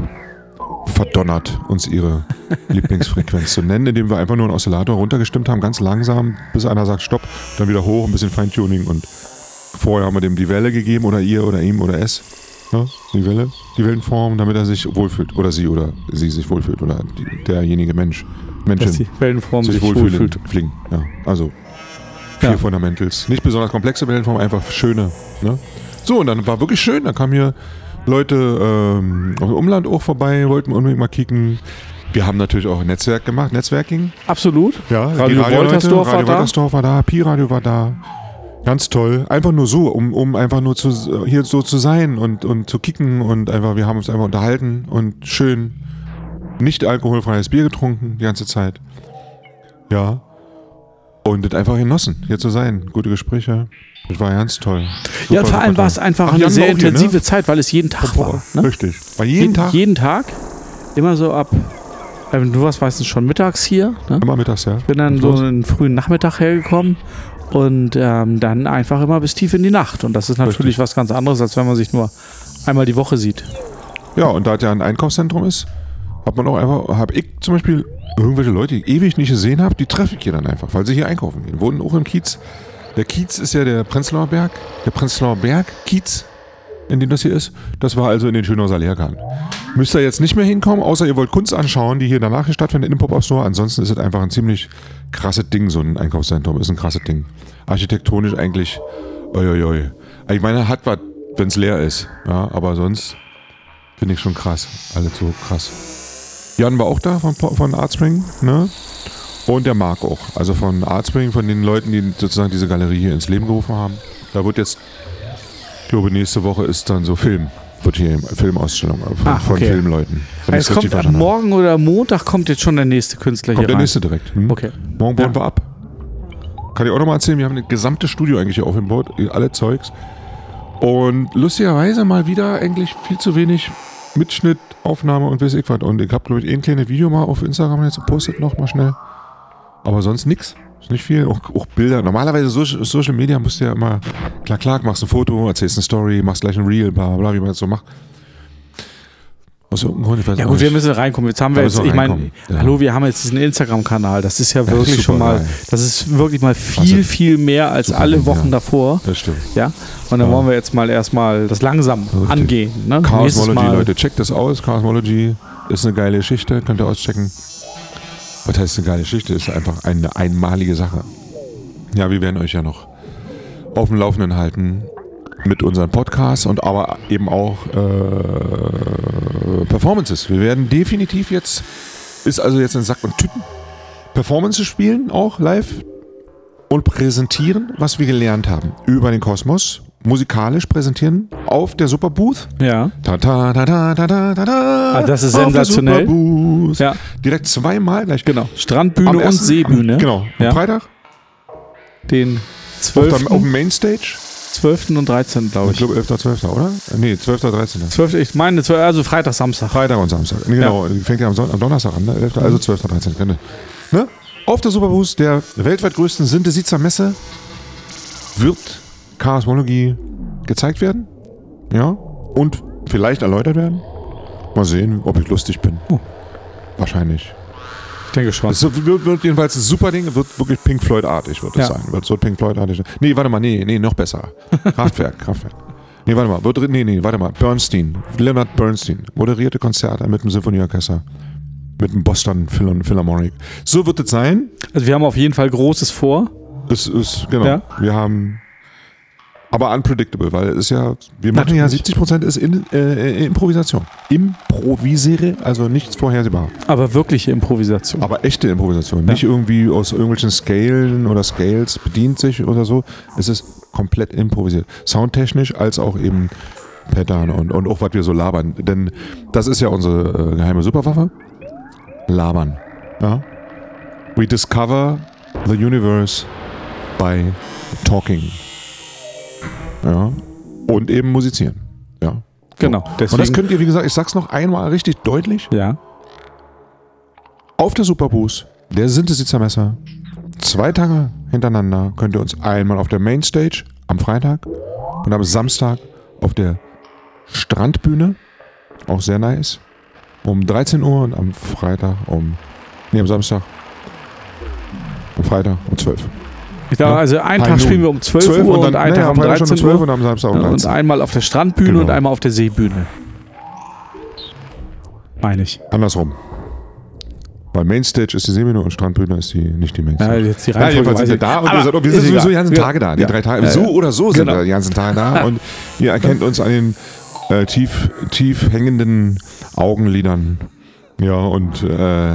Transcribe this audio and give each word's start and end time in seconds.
verdonnert, 0.86 1.58
uns 1.68 1.86
ihre 1.86 2.24
Lieblingsfrequenz 2.68 3.52
zu 3.52 3.62
nennen, 3.62 3.86
indem 3.86 4.08
wir 4.10 4.16
einfach 4.16 4.36
nur 4.36 4.46
einen 4.46 4.54
Oszillator 4.54 4.96
runtergestimmt 4.96 5.48
haben, 5.48 5.60
ganz 5.60 5.80
langsam, 5.80 6.36
bis 6.52 6.64
einer 6.66 6.86
sagt 6.86 7.02
Stopp, 7.02 7.22
dann 7.58 7.68
wieder 7.68 7.84
hoch, 7.84 8.06
ein 8.06 8.12
bisschen 8.12 8.30
Feintuning 8.30 8.86
und 8.86 9.06
vorher 9.06 10.06
haben 10.06 10.14
wir 10.14 10.20
dem 10.20 10.36
die 10.36 10.48
Welle 10.48 10.72
gegeben 10.72 11.04
oder 11.04 11.20
ihr 11.20 11.44
oder 11.44 11.60
ihm 11.62 11.80
oder 11.80 11.98
es. 12.00 12.22
Ne? 12.72 12.86
Die 13.12 13.24
Welle, 13.24 13.50
die 13.76 13.84
Wellenform, 13.84 14.38
damit 14.38 14.56
er 14.56 14.64
sich 14.66 14.86
wohlfühlt 14.96 15.36
oder 15.36 15.52
sie 15.52 15.68
oder 15.68 15.92
sie 16.12 16.30
sich 16.30 16.48
wohlfühlt 16.50 16.82
oder 16.82 17.00
die, 17.18 17.44
derjenige 17.44 17.94
Mensch, 17.94 18.24
Dass 18.24 18.66
Menschen 18.66 18.92
die 18.92 19.20
Wellenform 19.20 19.64
sich, 19.64 19.74
sich, 19.74 19.82
wohlfühlen. 19.82 20.12
wohlfühlt. 20.12 20.38
Fliegen. 20.46 20.72
Ja, 20.90 21.02
also 21.24 21.52
vier 22.40 22.50
Ja. 22.50 22.56
Fundamentals. 22.56 23.28
Nicht 23.28 23.42
besonders 23.44 23.70
komplexe 23.70 24.08
Wellenformen, 24.08 24.42
einfach 24.42 24.68
schöne. 24.70 25.12
Ne? 25.42 25.58
So, 26.04 26.20
und 26.20 26.26
dann 26.26 26.44
war 26.46 26.58
wirklich 26.60 26.80
schön. 26.80 27.04
Da 27.04 27.12
kamen 27.12 27.32
hier 27.34 27.54
Leute 28.06 28.34
ähm, 28.36 29.34
aus 29.40 29.48
dem 29.48 29.56
Umland 29.56 29.86
auch 29.86 30.02
vorbei, 30.02 30.48
wollten 30.48 30.72
unbedingt 30.72 30.98
mal 30.98 31.08
kicken. 31.08 31.58
Wir 32.12 32.26
haben 32.26 32.38
natürlich 32.38 32.66
auch 32.66 32.80
ein 32.80 32.86
Netzwerk 32.86 33.24
gemacht, 33.24 33.52
Netzwerking. 33.52 34.12
Absolut. 34.26 34.74
Ja, 34.88 35.04
Radio 35.04 35.42
Radioleute, 35.42 35.56
Woltersdorf 35.56 36.06
war 36.06 36.14
Radio 36.14 36.26
da. 36.26 36.32
Woltersdorf 36.32 36.72
war 36.72 36.82
da, 36.82 37.02
Pi-Radio 37.02 37.50
war 37.50 37.60
da. 37.60 37.92
Ganz 38.64 38.88
toll. 38.88 39.26
Einfach 39.28 39.52
nur 39.52 39.66
so, 39.66 39.88
um, 39.88 40.12
um 40.12 40.34
einfach 40.34 40.60
nur 40.60 40.74
zu, 40.74 41.24
hier 41.26 41.44
so 41.44 41.62
zu 41.62 41.78
sein 41.78 42.18
und, 42.18 42.44
und 42.44 42.68
zu 42.68 42.78
kicken 42.78 43.20
und 43.20 43.48
einfach, 43.50 43.76
wir 43.76 43.86
haben 43.86 43.98
uns 43.98 44.10
einfach 44.10 44.24
unterhalten 44.24 44.86
und 44.90 45.26
schön 45.26 45.74
nicht 46.58 46.84
alkoholfreies 46.84 47.48
Bier 47.48 47.64
getrunken 47.64 48.16
die 48.18 48.24
ganze 48.24 48.46
Zeit. 48.46 48.80
Ja. 49.92 50.22
Und 51.26 51.42
das 51.44 51.54
einfach 51.54 51.76
genossen, 51.76 52.22
hier 52.26 52.38
zu 52.38 52.50
sein. 52.50 52.86
Gute 52.92 53.10
Gespräche. 53.10 53.66
Das 54.08 54.20
war 54.20 54.30
ganz 54.30 54.58
toll. 54.60 54.86
Ja, 55.28 55.40
und 55.40 55.46
Super, 55.46 55.46
vor 55.46 55.58
allem 55.60 55.70
super 55.72 55.78
war 55.78 55.86
es 55.86 55.98
einfach 55.98 56.28
Ach, 56.30 56.34
eine 56.34 56.50
sehr 56.50 56.64
hier, 56.66 56.72
intensive 56.74 57.16
ne? 57.16 57.22
Zeit, 57.22 57.48
weil 57.48 57.58
es 57.58 57.72
jeden 57.72 57.90
Tag 57.90 58.16
war. 58.16 58.42
Ne? 58.54 58.62
Richtig. 58.62 58.94
War 59.18 59.26
jeden 59.26 59.52
Tag. 59.54 59.72
Jeden 59.72 59.94
Tag. 59.96 60.26
Immer 60.94 61.16
so 61.16 61.32
ab. 61.32 61.48
ähm, 62.32 62.52
Du 62.52 62.62
warst 62.62 62.80
meistens 62.80 63.06
schon 63.08 63.26
mittags 63.26 63.64
hier. 63.64 63.94
Ne? 64.08 64.20
Immer 64.22 64.36
mittags, 64.36 64.64
ja. 64.64 64.78
bin 64.86 64.98
dann 64.98 65.20
so 65.20 65.32
einen 65.34 65.64
frühen 65.64 65.94
Nachmittag 65.94 66.38
hergekommen 66.38 66.96
und 67.50 67.96
ähm, 67.96 68.38
dann 68.40 68.66
einfach 68.68 69.02
immer 69.02 69.20
bis 69.20 69.34
tief 69.34 69.54
in 69.54 69.62
die 69.64 69.70
Nacht. 69.70 70.04
Und 70.04 70.12
das 70.12 70.30
ist 70.30 70.38
natürlich 70.38 70.60
Richtig. 70.60 70.78
was 70.78 70.94
ganz 70.94 71.10
anderes, 71.10 71.40
als 71.40 71.56
wenn 71.56 71.66
man 71.66 71.74
sich 71.76 71.92
nur 71.92 72.10
einmal 72.64 72.86
die 72.86 72.96
Woche 72.96 73.16
sieht. 73.16 73.42
Ja, 74.14 74.26
und 74.26 74.46
da 74.46 74.54
es 74.54 74.62
ja 74.62 74.70
ein 74.72 74.82
Einkaufszentrum 74.82 75.44
ist, 75.44 75.66
hat 76.24 76.36
man 76.36 76.46
auch 76.46 76.56
einfach, 76.56 76.96
habe 76.96 77.14
ich 77.14 77.26
zum 77.40 77.54
Beispiel 77.54 77.84
irgendwelche 78.16 78.50
Leute, 78.50 78.74
die 78.74 78.82
ich 78.82 78.88
ewig 78.88 79.16
nicht 79.16 79.30
gesehen 79.30 79.60
habe, 79.60 79.74
die 79.74 79.86
treffe 79.86 80.16
ich 80.16 80.22
hier 80.22 80.32
dann 80.32 80.46
einfach, 80.46 80.68
weil 80.72 80.86
sie 80.86 80.94
hier 80.94 81.06
einkaufen 81.06 81.44
gehen. 81.44 81.60
Wohnen 81.60 81.80
auch 81.80 81.94
im 81.94 82.04
Kiez. 82.04 82.38
Der 82.96 83.04
Kiez 83.04 83.38
ist 83.38 83.52
ja 83.52 83.64
der 83.64 83.84
Prenzlauer 83.84 84.26
Berg, 84.28 84.52
der 84.84 84.90
Prenzlauer 84.90 85.36
Berg 85.36 85.66
Kiez, 85.84 86.24
in 86.88 87.00
dem 87.00 87.10
das 87.10 87.22
hier 87.22 87.32
ist. 87.32 87.52
Das 87.78 87.96
war 87.96 88.08
also 88.08 88.28
in 88.28 88.34
den 88.34 88.44
Schönhauser 88.44 88.78
Lehrgarten. 88.78 89.18
Müsst 89.74 89.94
ihr 89.94 90.00
jetzt 90.00 90.20
nicht 90.20 90.34
mehr 90.34 90.44
hinkommen, 90.44 90.82
außer 90.82 91.06
ihr 91.06 91.16
wollt 91.16 91.30
Kunst 91.30 91.52
anschauen, 91.52 91.98
die 91.98 92.06
hier 92.06 92.20
danach 92.20 92.50
stattfindet 92.50 92.90
in 92.90 92.96
dem 92.96 92.98
Pop-Up 92.98 93.22
Store. 93.22 93.44
Ansonsten 93.44 93.82
ist 93.82 93.90
es 93.90 93.98
einfach 93.98 94.22
ein 94.22 94.30
ziemlich 94.30 94.70
krasses 95.12 95.50
Ding, 95.50 95.68
so 95.68 95.80
ein 95.80 95.98
Einkaufszentrum. 95.98 96.58
Ist 96.60 96.70
ein 96.70 96.76
krasses 96.76 97.02
Ding. 97.04 97.26
Architektonisch 97.66 98.34
eigentlich, 98.34 98.80
oi. 99.34 99.90
Ich 100.30 100.40
meine, 100.40 100.68
hat 100.68 100.80
was, 100.84 100.98
wenn 101.36 101.48
es 101.48 101.56
leer 101.56 101.80
ist. 101.80 102.08
Ja, 102.26 102.50
aber 102.52 102.76
sonst 102.76 103.16
Finde 103.96 104.14
ich 104.14 104.20
schon 104.20 104.34
krass. 104.34 104.68
Alles 104.94 105.16
so 105.18 105.32
krass. 105.46 106.05
Jan 106.58 106.78
war 106.78 106.86
auch 106.86 107.00
da 107.00 107.18
von, 107.18 107.34
von 107.34 107.74
Artspring, 107.74 108.24
ne? 108.42 108.68
Und 109.46 109.66
der 109.66 109.74
Marc 109.74 110.02
auch. 110.04 110.18
Also 110.34 110.54
von 110.54 110.82
Artspring, 110.82 111.30
von 111.32 111.46
den 111.46 111.62
Leuten, 111.62 111.92
die 111.92 112.00
sozusagen 112.18 112.50
diese 112.50 112.66
Galerie 112.66 112.98
hier 112.98 113.12
ins 113.12 113.28
Leben 113.28 113.46
gerufen 113.46 113.74
haben. 113.74 113.94
Da 114.32 114.44
wird 114.44 114.58
jetzt, 114.58 114.78
ich 115.84 115.88
glaube, 115.88 116.10
nächste 116.10 116.42
Woche 116.42 116.64
ist 116.64 116.90
dann 116.90 117.04
so 117.04 117.14
Film. 117.14 117.48
Wird 117.82 117.96
hier 117.98 118.18
Filmausstellung 118.18 118.98
von, 118.98 119.26
Ah, 119.28 119.38
von 119.38 119.56
okay. 119.56 119.66
Filmleuten. 119.66 120.26
Wenn 120.46 120.54
Es 120.58 120.68
kommt 120.72 120.92
am. 120.94 121.12
Morgen 121.12 121.52
oder 121.52 121.78
Montag 121.78 122.24
kommt 122.24 122.48
jetzt 122.48 122.62
schon 122.62 122.74
der 122.74 122.84
nächste 122.86 123.16
Künstler 123.18 123.54
Kommt 123.54 123.62
hier 123.62 123.66
der 123.68 123.76
rein. 123.76 123.82
nächste 123.82 124.00
direkt. 124.00 124.34
Hm? 124.34 124.50
Okay. 124.50 124.70
Morgen 124.98 125.14
bauen 125.14 125.28
Ja. 125.28 125.34
wir 125.34 125.42
ab. 125.42 125.60
Kann 126.74 126.86
ich 126.86 126.92
auch 126.92 126.98
nochmal 126.98 127.16
erzählen, 127.16 127.38
wir 127.38 127.44
haben 127.44 127.56
ein 127.56 127.68
gesamtes 127.68 128.10
Studio 128.10 128.38
eigentlich 128.38 128.56
hier 128.56 128.66
aufgebaut, 128.66 129.10
alle 129.30 129.52
Zeugs. 129.52 129.92
Und 130.80 131.28
lustigerweise 131.34 132.04
mal 132.04 132.26
wieder 132.26 132.54
eigentlich 132.60 132.94
viel 133.06 133.18
zu 133.18 133.36
wenig 133.36 133.70
Mitschnitt, 134.16 134.58
Aufnahme 134.82 135.28
und 135.28 135.40
weiß 135.40 135.54
ich 135.54 135.68
was. 135.68 135.80
Und 135.80 136.00
ich 136.00 136.12
habe, 136.12 136.24
glaube 136.24 136.40
ich, 136.42 136.52
ein 136.52 136.62
kleines 136.62 136.88
Video 136.88 137.10
mal 137.10 137.24
auf 137.24 137.42
Instagram 137.42 137.84
jetzt 137.84 137.96
gepostet, 137.96 138.40
noch 138.40 138.56
mal 138.58 138.66
schnell. 138.66 138.94
Aber 139.84 140.02
sonst 140.02 140.26
nix. 140.26 140.54
Ist 140.80 140.90
nicht 140.90 141.04
viel. 141.04 141.26
Auch, 141.26 141.40
auch 141.54 141.66
Bilder. 141.66 142.02
Normalerweise 142.02 142.48
so, 142.48 142.64
Social 142.64 143.14
Media 143.14 143.38
musst 143.38 143.60
du 143.60 143.64
ja 143.64 143.72
immer, 143.72 144.00
klar, 144.44 144.58
klar, 144.58 144.80
machst 144.82 145.02
ein 145.02 145.08
Foto, 145.08 145.48
erzählst 145.48 145.78
eine 145.78 145.82
Story, 145.82 146.22
machst 146.22 146.42
gleich 146.42 146.58
ein 146.58 146.66
Reel, 146.66 146.92
bla, 146.92 147.16
bla, 147.16 147.32
wie 147.34 147.40
man 147.40 147.48
das 147.48 147.58
so 147.58 147.66
macht. 147.66 147.84
Aus 149.76 149.82
irgendeinem 149.82 150.04
Grund, 150.06 150.20
ich 150.20 150.26
weiß 150.26 150.38
Ja 150.38 150.44
gut, 150.46 150.58
wir 150.60 150.70
müssen 150.70 150.90
reinkommen. 150.92 151.28
Jetzt 151.28 151.40
haben 151.42 151.54
wir 151.54 151.60
Da 151.62 151.68
jetzt, 151.68 151.84
ich 151.84 151.92
meine, 151.92 152.30
ja. 152.48 152.56
hallo, 152.60 152.80
wir 152.80 152.94
haben 152.94 153.04
jetzt 153.04 153.24
diesen 153.24 153.36
Instagram-Kanal. 153.36 154.22
Das 154.22 154.40
ist 154.40 154.54
ja 154.54 154.62
ist 154.62 154.70
wirklich 154.70 155.02
schon 155.02 155.18
mal, 155.18 155.36
geil. 155.36 155.48
das 155.70 155.82
ist 155.82 156.16
wirklich 156.16 156.40
mal 156.40 156.54
viel, 156.54 156.80
Also, 156.98 157.02
viel 157.02 157.36
mehr 157.36 157.70
als 157.70 157.88
super 157.88 158.00
alle 158.00 158.24
Wochen 158.24 158.46
ja. 158.46 158.52
davor. 158.52 159.02
Das 159.04 159.18
stimmt. 159.18 159.36
Ja. 159.54 159.66
Und 160.08 160.18
dann 160.18 160.30
Ja. 160.30 160.34
wollen 160.34 160.46
wir 160.46 160.54
jetzt 160.54 160.72
mal 160.72 160.88
erstmal 160.88 161.46
das 161.46 161.60
langsam 161.60 162.04
Richtig. 162.04 162.30
angehen. 162.30 162.70
Ne? 162.88 163.02
Chaosmology, 163.02 163.54
Mal- 163.54 163.74
Leute, 163.76 163.94
checkt 163.94 164.18
das 164.18 164.32
aus. 164.32 164.62
Chaosmology 164.62 165.36
ist 165.68 165.84
eine 165.84 165.92
geile 165.94 166.16
Geschichte, 166.16 166.62
könnt 166.62 166.80
ihr 166.80 166.86
auschecken. 166.86 167.30
Was 168.46 168.58
heißt 168.58 168.78
eine 168.78 168.86
geile 168.86 169.00
Geschichte? 169.02 169.34
Ist 169.34 169.50
einfach 169.50 169.84
eine 169.84 170.16
einmalige 170.16 170.74
Sache. 170.74 171.04
Ja, 171.94 172.10
wir 172.10 172.22
werden 172.22 172.38
euch 172.38 172.54
ja 172.54 172.62
noch 172.62 172.88
auf 173.74 173.90
dem 173.90 173.98
Laufenden 173.98 174.36
halten 174.36 174.84
mit 175.46 175.62
unseren 175.62 175.90
Podcasts 175.90 176.46
und 176.46 176.62
aber 176.64 176.98
eben 177.08 177.28
auch 177.28 177.58
äh, 177.66 179.64
Performances. 179.66 180.28
Wir 180.30 180.40
werden 180.40 180.68
definitiv 180.68 181.30
jetzt, 181.30 181.62
ist 182.24 182.40
also 182.40 182.60
jetzt 182.60 182.74
in 182.74 182.82
Sack 182.82 182.98
und 183.02 183.16
Tüten, 183.18 183.42
Performances 184.14 184.66
spielen, 184.66 185.10
auch 185.10 185.38
live 185.38 185.84
und 186.68 186.84
präsentieren, 186.84 187.72
was 187.78 187.98
wir 187.98 188.06
gelernt 188.06 188.48
haben 188.48 188.72
über 188.86 189.10
den 189.10 189.20
Kosmos. 189.20 189.82
Musikalisch 190.04 190.66
präsentieren 190.66 191.28
auf 191.46 191.74
der 191.74 191.88
Superbooth. 191.88 192.46
Ja. 192.60 192.92
Ta 193.02 193.16
ta 193.18 193.52
ta 193.52 193.64
ta 193.66 193.94
ta 193.94 194.34
ta 194.34 194.44
ta. 194.44 194.92
Ah, 194.94 195.02
das 195.02 195.24
ist 195.24 195.34
Auf 195.34 195.52
der 195.52 195.64
sensationell. 195.64 196.06
Superbooth. 196.06 196.78
Ja. 196.78 196.94
Direkt 197.24 197.48
zweimal 197.48 198.04
gleich. 198.06 198.24
Genau. 198.24 198.48
Strandbühne 198.54 199.10
Am 199.10 199.16
und 199.16 199.22
ersten- 199.22 199.44
Seebühne. 199.44 199.94
Am, 199.94 199.98
genau. 199.98 200.18
Am 200.38 200.44
Ja. 200.44 200.52
Freitag 200.52 200.82
Den 202.08 202.36
auf, 202.36 202.82
12. 202.82 203.18
der, 203.24 203.32
auf 203.32 203.42
dem 203.42 203.50
Mainstage. 203.50 204.14
12. 204.52 204.90
und 204.90 205.08
13. 205.08 205.50
glaube 205.50 205.66
Ich 205.72 205.72
ich. 205.72 205.78
glaube 205.78 205.96
11. 205.96 206.06
12. 206.18 206.44
oder? 206.44 206.70
Nee, 206.96 207.16
12. 207.18 207.40
13. 207.42 207.90
12. 207.90 208.14
Ich 208.14 208.34
meine, 208.34 208.62
12, 208.62 208.80
also 208.80 209.02
Freitag, 209.04 209.34
Samstag. 209.34 209.70
Freitag 209.70 209.98
und 209.98 210.08
Samstag. 210.08 210.48
Nee, 210.48 210.56
Genau, 210.56 210.86
fängt 211.04 211.20
ja 211.20 211.28
am, 211.28 211.34
Son 211.34 211.50
am 211.50 211.60
Donnerstag 211.60 211.94
an, 211.96 212.04
ne? 212.04 212.14
11. 212.14 212.38
Also 212.38 212.58
12. 212.58 212.82
13. 212.82 213.14
Ne? 213.26 213.38
Ne? 213.92 214.08
Auf 214.46 214.60
der 214.60 214.70
Superbooth 214.70 215.18
der 215.18 215.42
weltweit 215.56 215.94
größten 215.94 216.24
Synthesizer-Messe 216.26 217.14
wird 218.36 218.58
Chaosmologie 219.18 219.96
gezeigt 220.46 220.80
werden. 220.80 221.06
Ja. 221.72 221.88
Und 221.88 222.62
vielleicht 222.88 223.22
erläutert 223.22 223.56
werden. 223.56 223.80
Mal 224.54 224.64
sehen, 224.64 225.00
ob 225.04 225.18
ich 225.18 225.28
lustig 225.28 225.60
bin. 225.60 225.78
Oh. 225.90 225.98
Wahrscheinlich. 226.78 227.34
Ich 228.16 228.18
denke 228.22 228.32
schon. 228.32 228.48
Es 228.50 228.62
wird, 228.62 229.04
wird 229.04 229.24
jedenfalls 229.24 229.56
ein 229.56 229.60
super 229.60 229.92
Ding, 229.92 230.06
wird 230.14 230.38
wirklich 230.38 230.58
Pink 230.64 230.82
Floyd-artig, 230.82 231.42
wird 231.42 231.54
es 231.54 231.68
Ja. 231.68 231.74
sein. 231.74 231.92
Wird 231.92 232.06
so 232.06 232.16
Pink 232.16 232.38
Floyd-artig. 232.38 232.82
Nee, 232.98 233.14
warte 233.14 233.28
mal, 233.28 233.40
nee, 233.40 233.62
nee, 233.62 233.78
noch 233.78 233.92
besser. 233.92 234.28
Kraftwerk, 234.74 235.18
Kraftwerk. 235.26 235.52
Nee, 236.06 236.16
warte 236.16 236.30
mal, 236.30 236.42
wird, 236.42 236.70
nee, 236.70 236.82
nee, 236.82 237.02
warte 237.02 237.18
mal. 237.18 237.32
Bernstein, 237.38 237.98
Leonard 238.16 238.56
Bernstein, 238.56 239.02
moderierte 239.14 239.58
Konzerte 239.58 240.08
mit 240.08 240.22
dem 240.22 240.30
Symphonieorchester, 240.30 241.02
mit 241.78 241.92
dem 241.92 242.02
Boston 242.02 242.48
Phil 242.48 242.82
Philharmonic. 242.84 243.34
So 243.66 243.84
wird 243.84 244.00
es 244.00 244.08
sein. 244.08 244.48
Also 244.72 244.86
wir 244.86 244.94
haben 244.94 245.04
auf 245.04 245.18
jeden 245.18 245.34
Fall 245.34 245.50
Großes 245.50 245.90
vor. 245.90 246.30
Es 246.70 246.86
ist, 246.86 247.26
genau, 247.30 247.44
Ja. 247.44 247.62
wir 247.80 247.92
haben, 247.94 248.40
aber 249.50 249.72
unpredictable, 249.72 250.32
weil 250.32 250.48
es 250.48 250.56
ist 250.56 250.70
ja, 250.70 250.96
wir 251.20 251.32
machen 251.32 251.54
ja 251.54 251.62
Natürlich. 251.62 251.96
70% 251.96 252.24
ist 252.24 252.36
in, 252.36 252.66
äh, 252.72 253.24
Improvisation. 253.24 253.86
Improvisiere, 254.10 255.36
also 255.42 255.68
nichts 255.68 255.96
vorhersehbar. 255.96 256.48
Aber 256.66 256.92
wirkliche 256.94 257.30
Improvisation. 257.30 258.02
Aber 258.02 258.24
echte 258.24 258.48
Improvisation. 258.48 259.06
Ja. 259.06 259.12
Nicht 259.12 259.22
irgendwie 259.22 259.68
aus 259.68 259.92
irgendwelchen 259.92 260.30
Scalen 260.30 261.06
oder 261.06 261.22
Scales 261.22 261.78
bedient 261.78 262.18
sich 262.18 262.44
oder 262.44 262.64
so. 262.64 262.82
Es 263.16 263.28
ist 263.28 263.72
komplett 263.72 264.12
improvisiert. 264.12 264.66
Soundtechnisch 264.84 265.54
als 265.54 265.78
auch 265.78 265.98
eben 265.98 266.28
Pattern 266.92 267.30
und, 267.30 267.52
und 267.52 267.68
auch 267.68 267.80
was 267.80 267.92
wir 267.92 268.02
so 268.02 268.12
labern. 268.12 268.54
Denn 268.58 268.90
das 269.32 269.46
ist 269.46 269.60
ja 269.60 269.68
unsere 269.68 270.32
äh, 270.32 270.36
geheime 270.36 270.62
Superwaffe. 270.62 271.10
Labern. 272.08 272.56
Ja? 273.00 273.22
We 274.16 274.26
discover 274.26 274.98
the 275.46 275.54
universe 275.54 276.24
by 276.98 277.32
talking. 277.84 278.22
Ja. 279.86 280.12
Und 280.68 280.90
eben 280.90 281.12
musizieren. 281.12 281.54
Ja. 282.02 282.22
genau. 282.58 282.78
Und 282.78 283.00
das 283.00 283.12
Deswegen, 283.12 283.32
könnt 283.32 283.50
ihr, 283.50 283.60
wie 283.60 283.66
gesagt, 283.66 283.86
ich 283.86 283.92
sag's 283.92 284.14
noch 284.14 284.30
einmal 284.30 284.68
richtig 284.70 284.96
deutlich 284.98 285.48
ja. 285.52 285.78
auf 287.56 287.74
der 287.74 287.84
Superbooth, 287.84 288.46
der 288.70 288.88
Synthesizermesser, 288.88 289.76
zwei 290.38 290.72
Tage 290.72 291.10
hintereinander 291.30 291.92
könnt 291.96 292.14
ihr 292.14 292.20
uns 292.20 292.40
einmal 292.42 292.78
auf 292.78 292.88
der 292.88 292.98
Mainstage 292.98 293.64
am 293.86 293.98
Freitag 293.98 294.44
und 295.04 295.12
am 295.12 295.22
Samstag 295.22 295.78
auf 296.20 296.34
der 296.34 296.58
Strandbühne, 297.26 298.16
auch 298.88 299.00
sehr 299.00 299.18
nice, 299.18 299.60
um 300.24 300.44
13 300.44 300.82
Uhr 300.82 301.02
und 301.02 301.14
am 301.14 301.32
Freitag 301.32 301.96
um, 302.06 302.36
nee, 302.90 303.00
am 303.00 303.06
Samstag, 303.06 303.42
am 305.16 305.24
Freitag 305.24 305.56
um 305.70 305.78
12 305.78 306.04
Ich 306.70 306.78
glaube, 306.78 306.92
Ja. 306.94 306.98
also 306.98 307.18
einen 307.20 307.44
Tag 307.44 307.60
spielen 307.60 307.82
wir 307.82 307.90
um 307.90 308.00
12, 308.00 308.28
Uhr 308.28 308.38
und 308.38 308.48
und, 308.58 308.62
dann, 308.74 308.74
einen 308.82 308.90
naja, 308.94 309.02
Tag 309.02 309.04
am 309.04 309.10
um 309.18 309.22
Freitag 309.22 309.38
schon 309.38 309.46
13 309.48 309.52
um 309.52 309.60
12 309.70 309.74
Uhr. 309.76 309.80
und 309.82 309.90
am 309.90 310.02
Samstag 310.02 310.30
um 310.30 310.36
Ja, 310.36 310.42
und 310.48 310.50
13 310.64 310.70
einmal 310.70 311.00
auf 311.02 311.12
der 311.12 311.20
Strandbühne 311.20 311.68
Genau. 311.70 311.80
und 311.82 311.90
einmal 311.90 312.12
auf 312.12 312.20
der 312.20 312.30
Seebühne. 312.32 312.86
Meine 315.22 315.42
ich. 315.42 315.60
Andersrum. 315.70 316.12
Weil 317.54 317.64
Mainstage 317.64 318.14
ist 318.16 318.26
die 318.26 318.32
Seebühne 318.32 318.60
und 318.60 318.70
Strandbühne 318.70 319.16
ist 319.16 319.32
die, 319.32 319.40
nicht 319.40 319.76
die 319.76 319.82
Mainstage. 319.82 320.18
Ja, 320.20 320.26
jetzt 320.26 320.46
die 320.46 320.50
Ja, 320.50 320.58
Reihenfolge 320.58 320.74
jedenfalls 320.76 321.00
weiß 321.00 321.08
sind 321.08 321.20
wir 321.20 321.28
da 321.28 321.38
und 321.38 321.52
wir 321.52 321.62
sind, 321.62 321.84
wir 321.84 321.92
sind 321.92 322.06
sowieso 322.08 322.28
die 322.28 322.34
ganzen 322.34 322.54
Ja. 322.56 322.62
Tage 322.62 322.78
da. 322.78 322.96
Die 322.96 323.02
Ja. 323.02 323.08
drei 323.08 323.22
Tage. 323.22 323.44
Ja, 323.44 323.50
So 323.50 323.60
ja. 323.62 323.66
oder 323.68 323.92
so 323.92 324.10
sind 324.12 324.26
Genau. 324.26 324.38
wir 324.38 324.44
die 324.44 324.50
ganzen 324.50 324.74
Tage 324.74 324.94
da. 324.96 325.22
Und 325.24 325.40
ihr 325.78 325.92
erkennt 325.92 326.22
uns 326.22 326.38
an 326.40 326.48
den 326.50 326.76
äh, 327.30 327.46
tief, 327.46 327.90
tief 328.10 328.52
hängenden 328.52 329.18
Augenlidern. 329.56 330.38
Ja, 331.00 331.14
und 331.18 331.62
äh, 331.62 332.12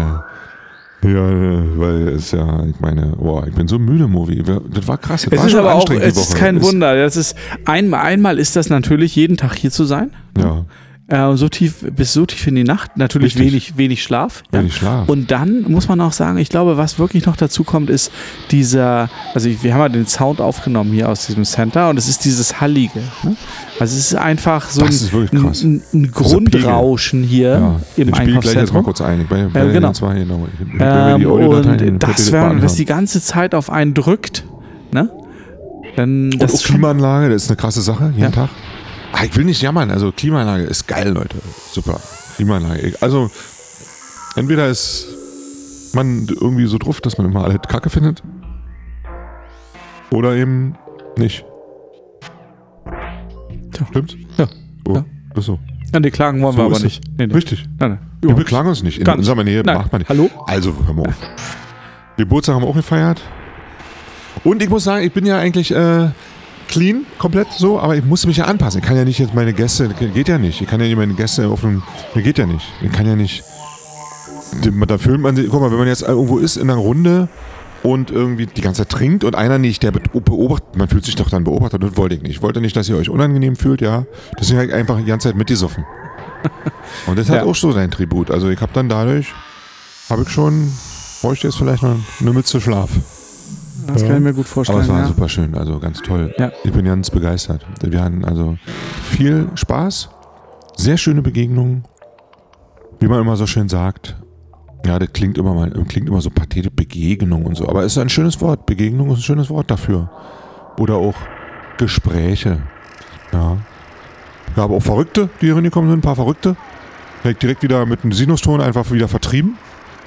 ja, 1.03 1.79
weil 1.79 2.07
es 2.09 2.31
ja, 2.31 2.63
ich 2.65 2.79
meine, 2.79 3.13
boah, 3.17 3.47
ich 3.47 3.53
bin 3.53 3.67
so 3.67 3.79
müde, 3.79 4.07
Movie. 4.07 4.43
Das 4.43 4.87
war 4.87 4.97
krass. 4.97 5.23
Das 5.23 5.33
Es 5.33 5.39
war 5.39 5.47
ist 5.47 5.55
aber 5.55 5.75
auch, 5.75 5.89
es 5.89 6.17
ist 6.17 6.35
kein 6.35 6.61
Wunder. 6.61 6.95
Das 6.95 7.17
ist 7.17 7.35
einmal, 7.65 8.01
einmal 8.01 8.37
ist 8.37 8.55
das 8.55 8.69
natürlich 8.69 9.15
jeden 9.15 9.37
Tag 9.37 9.55
hier 9.55 9.71
zu 9.71 9.85
sein. 9.85 10.11
Ja, 10.37 10.65
Äh, 11.11 11.35
so 11.35 11.49
tief, 11.49 11.85
bis 11.93 12.13
so 12.13 12.25
tief 12.25 12.47
in 12.47 12.55
die 12.55 12.63
Nacht. 12.63 12.95
Natürlich 12.95 13.35
Richtig. 13.35 13.51
wenig, 13.51 13.77
wenig 13.77 14.03
Schlaf. 14.03 14.43
ja. 14.53 14.59
wenig 14.59 14.75
Schlaf. 14.75 15.09
Und 15.09 15.29
dann 15.29 15.63
muss 15.69 15.89
man 15.89 15.99
auch 15.99 16.13
sagen, 16.13 16.37
ich 16.37 16.47
glaube, 16.47 16.77
was 16.77 16.99
wirklich 16.99 17.25
noch 17.25 17.35
dazu 17.35 17.65
kommt, 17.65 17.89
ist 17.89 18.11
dieser, 18.49 19.09
also 19.33 19.49
wir 19.61 19.73
haben 19.73 19.81
ja 19.81 19.89
den 19.89 20.07
Sound 20.07 20.39
aufgenommen 20.39 20.93
hier 20.93 21.09
aus 21.09 21.25
diesem 21.27 21.43
Center 21.43 21.89
und 21.89 21.97
es 21.97 22.07
ist 22.07 22.23
dieses 22.23 22.61
Hallige. 22.61 22.99
Ne? 23.23 23.35
Also 23.79 23.97
es 23.97 24.11
ist 24.11 24.15
einfach 24.15 24.69
so 24.69 24.85
Das 24.85 25.11
ein, 25.13 25.33
ein, 25.33 25.81
ein 25.93 26.11
Grundrauschen 26.11 27.23
hier 27.23 27.49
ja, 27.49 27.79
im 27.97 28.09
mal 28.11 28.19
Einkaufszentrum. 28.19 28.83
kurz 28.83 29.01
ein. 29.01 29.27
Bin, 29.27 29.37
Ja, 29.53 29.63
bin 29.63 29.73
genau. 29.73 29.91
ich, 29.91 30.01
ich, 30.01 30.79
ähm, 30.79 31.25
und 31.25 32.03
das, 32.03 32.31
wenn 32.31 32.41
das 32.41 32.51
anhören. 32.51 32.75
die 32.77 32.85
ganze 32.85 33.21
Zeit 33.21 33.53
auf 33.53 33.69
einen 33.69 33.93
drückt, 33.93 34.45
ne? 34.93 35.09
Dann 35.97 36.31
Und 36.31 36.41
das 36.41 36.63
Klimaanlage, 36.63 37.29
das 37.29 37.43
ist 37.43 37.49
eine 37.49 37.57
krasse 37.57 37.81
Sache, 37.81 38.05
jeden 38.11 38.21
Ja. 38.21 38.29
Tag. 38.31 38.49
Ah, 39.13 39.23
ich 39.25 39.35
will 39.35 39.45
nicht 39.45 39.61
jammern, 39.61 39.91
also 39.91 40.11
Klimaanlage 40.11 40.63
ist 40.63 40.87
geil, 40.87 41.09
Leute. 41.09 41.37
Super. 41.71 41.99
Klimaanlage. 42.35 42.95
Also, 43.01 43.29
entweder 44.35 44.67
ist 44.67 45.07
man 45.93 46.27
irgendwie 46.29 46.65
so 46.65 46.77
drauf, 46.77 47.01
dass 47.01 47.17
man 47.17 47.27
immer 47.27 47.43
alle 47.43 47.59
Kacke 47.59 47.89
findet. 47.89 48.23
Oder 50.11 50.35
eben 50.35 50.75
nicht. 51.17 51.45
Tja. 53.73 53.85
Stimmt? 53.89 54.17
Ja. 54.37 54.47
Oh, 54.87 54.95
Ja. 54.95 55.05
Ist 55.35 55.45
so. 55.45 55.59
an 55.93 56.03
die 56.03 56.11
Klagen 56.11 56.41
wollen 56.41 56.53
So 56.53 56.57
wir 56.59 56.65
aber 56.65 56.79
nicht. 56.79 57.01
Nee, 57.17 57.27
nee. 57.27 57.33
Richtig. 57.33 57.65
Nein, 57.79 57.91
nein. 57.91 57.99
Wir 58.19 58.29
überhaupt 58.29 58.43
beklagen 58.45 58.69
uns 58.69 58.83
nicht. 58.83 58.97
In 58.99 59.03
Gar 59.05 59.17
unserer 59.17 59.43
Nähe 59.43 59.63
Nein. 59.63 59.77
macht 59.77 59.91
man 59.91 59.99
nicht. 59.99 60.09
Hallo? 60.09 60.29
Also, 60.47 60.73
hör 60.85 60.93
mal 60.93 61.07
auf. 61.07 61.15
Geburtstag 62.17 62.55
haben 62.55 62.63
wir 62.63 62.67
auch 62.67 62.75
gefeiert. 62.75 63.21
Und 64.43 64.61
ich 64.61 64.69
muss 64.69 64.83
sagen, 64.83 65.05
ich 65.05 65.11
bin 65.13 65.25
ja 65.25 65.37
eigentlich 65.37 65.71
äh, 65.73 66.09
clean, 66.71 67.05
komplett 67.19 67.47
so, 67.53 67.79
aber 67.79 67.95
ich 67.95 68.03
muss 68.03 68.25
mich 68.25 68.37
ja 68.37 68.45
anpassen. 68.45 68.79
Ich 68.81 68.85
kann 68.87 68.97
ja 68.97 69.05
nicht 69.05 69.19
jetzt 69.19 69.33
meine 69.35 69.53
Gäste, 69.53 69.89
geht 69.89 70.27
ja 70.27 70.37
nicht. 70.39 70.61
Ich 70.61 70.67
kann 70.67 70.79
ja 70.79 70.87
nicht 70.87 70.97
meine 70.97 71.13
Gäste 71.13 71.47
auf 71.47 71.61
dem, 71.61 71.83
mir 72.15 72.23
geht 72.23 72.37
ja 72.39 72.45
nicht. 72.47 72.65
Ich 72.81 72.91
kann 72.91 73.05
ja 73.05 73.15
nicht, 73.15 73.43
da 74.87 74.97
fühlt 74.97 75.21
man 75.21 75.35
sich, 75.35 75.49
guck 75.49 75.61
mal, 75.61 75.71
wenn 75.71 75.77
man 75.77 75.87
jetzt 75.87 76.01
irgendwo 76.01 76.37
ist 76.39 76.57
in 76.57 76.69
einer 76.69 76.79
Runde 76.79 77.27
und 77.83 78.11
irgendwie 78.11 78.45
die 78.45 78.61
ganze 78.61 78.81
Zeit 78.81 78.89
trinkt 78.89 79.23
und 79.23 79.35
einer 79.35 79.57
nicht, 79.57 79.81
der 79.83 79.91
be- 79.91 80.01
beobachtet, 80.19 80.75
man 80.77 80.87
fühlt 80.87 81.05
sich 81.05 81.15
doch 81.15 81.29
dann 81.29 81.43
beobachtet, 81.43 81.81
das 81.83 81.97
wollte 81.97 82.15
ich 82.15 82.21
nicht. 82.21 82.31
Ich 82.31 82.41
wollte 82.41 82.61
nicht, 82.61 82.75
dass 82.75 82.87
ihr 82.89 82.97
euch 82.97 83.09
unangenehm 83.09 83.55
fühlt, 83.55 83.81
ja. 83.81 84.05
Deswegen 84.39 84.59
habe 84.59 84.67
ich 84.69 84.73
einfach 84.73 84.97
die 84.97 85.05
ganze 85.05 85.29
Zeit 85.29 85.37
mitgesoffen. 85.37 85.85
Und 87.07 87.17
das 87.19 87.29
hat 87.29 87.37
Ja. 87.37 87.43
auch 87.43 87.55
so 87.55 87.71
sein 87.71 87.89
Tribut. 87.91 88.31
Also 88.31 88.49
ich 88.49 88.59
habe 88.61 88.71
dann 88.73 88.89
dadurch, 88.89 89.33
habe 90.09 90.23
ich 90.23 90.29
schon, 90.29 90.71
bräuchte 91.21 91.47
jetzt 91.47 91.57
vielleicht 91.57 91.83
noch 91.83 91.95
eine 92.19 92.33
Mütze 92.33 92.59
Schlaf. 92.61 92.89
Das 93.87 94.03
kann 94.03 94.17
ich 94.17 94.21
mir 94.21 94.33
gut 94.33 94.47
vorstellen. 94.47 94.79
Aber 94.79 94.85
es 94.85 94.89
war 94.89 94.99
ja. 95.01 95.07
super 95.07 95.29
schön, 95.29 95.55
also 95.55 95.79
ganz 95.79 96.01
toll. 96.01 96.33
Ja. 96.37 96.51
Ich 96.63 96.71
bin 96.71 96.85
ganz 96.85 97.09
begeistert. 97.09 97.65
Wir 97.81 98.03
hatten 98.03 98.25
also 98.25 98.57
viel 99.09 99.49
Spaß, 99.55 100.09
sehr 100.77 100.97
schöne 100.97 101.21
Begegnungen, 101.21 101.85
wie 102.99 103.07
man 103.07 103.21
immer 103.21 103.35
so 103.35 103.47
schön 103.47 103.69
sagt. 103.69 104.17
Ja, 104.85 104.97
das 104.97 105.13
klingt 105.13 105.37
immer 105.37 105.53
mal, 105.53 105.71
klingt 105.87 106.07
immer 106.07 106.21
so 106.21 106.29
pathetisch, 106.29 106.71
Begegnung 106.73 107.45
und 107.45 107.55
so. 107.55 107.67
Aber 107.67 107.83
es 107.83 107.93
ist 107.93 107.97
ein 107.99 108.09
schönes 108.09 108.41
Wort. 108.41 108.65
Begegnung 108.65 109.11
ist 109.11 109.19
ein 109.19 109.23
schönes 109.23 109.49
Wort 109.49 109.69
dafür. 109.69 110.09
Oder 110.77 110.95
auch 110.95 111.15
Gespräche. 111.77 112.61
Ja. 113.31 113.57
Aber 114.55 114.75
auch 114.75 114.83
Verrückte, 114.83 115.29
die 115.39 115.47
hier 115.47 115.55
reingekommen 115.55 115.89
sind, 115.89 115.99
ein 115.99 116.03
paar 116.03 116.15
Verrückte. 116.15 116.55
Direkt, 117.23 117.43
direkt 117.43 117.63
wieder 117.63 117.85
mit 117.85 118.03
einem 118.03 118.11
Sinuston 118.11 118.59
einfach 118.59 118.89
wieder 118.91 119.07
vertrieben. 119.07 119.57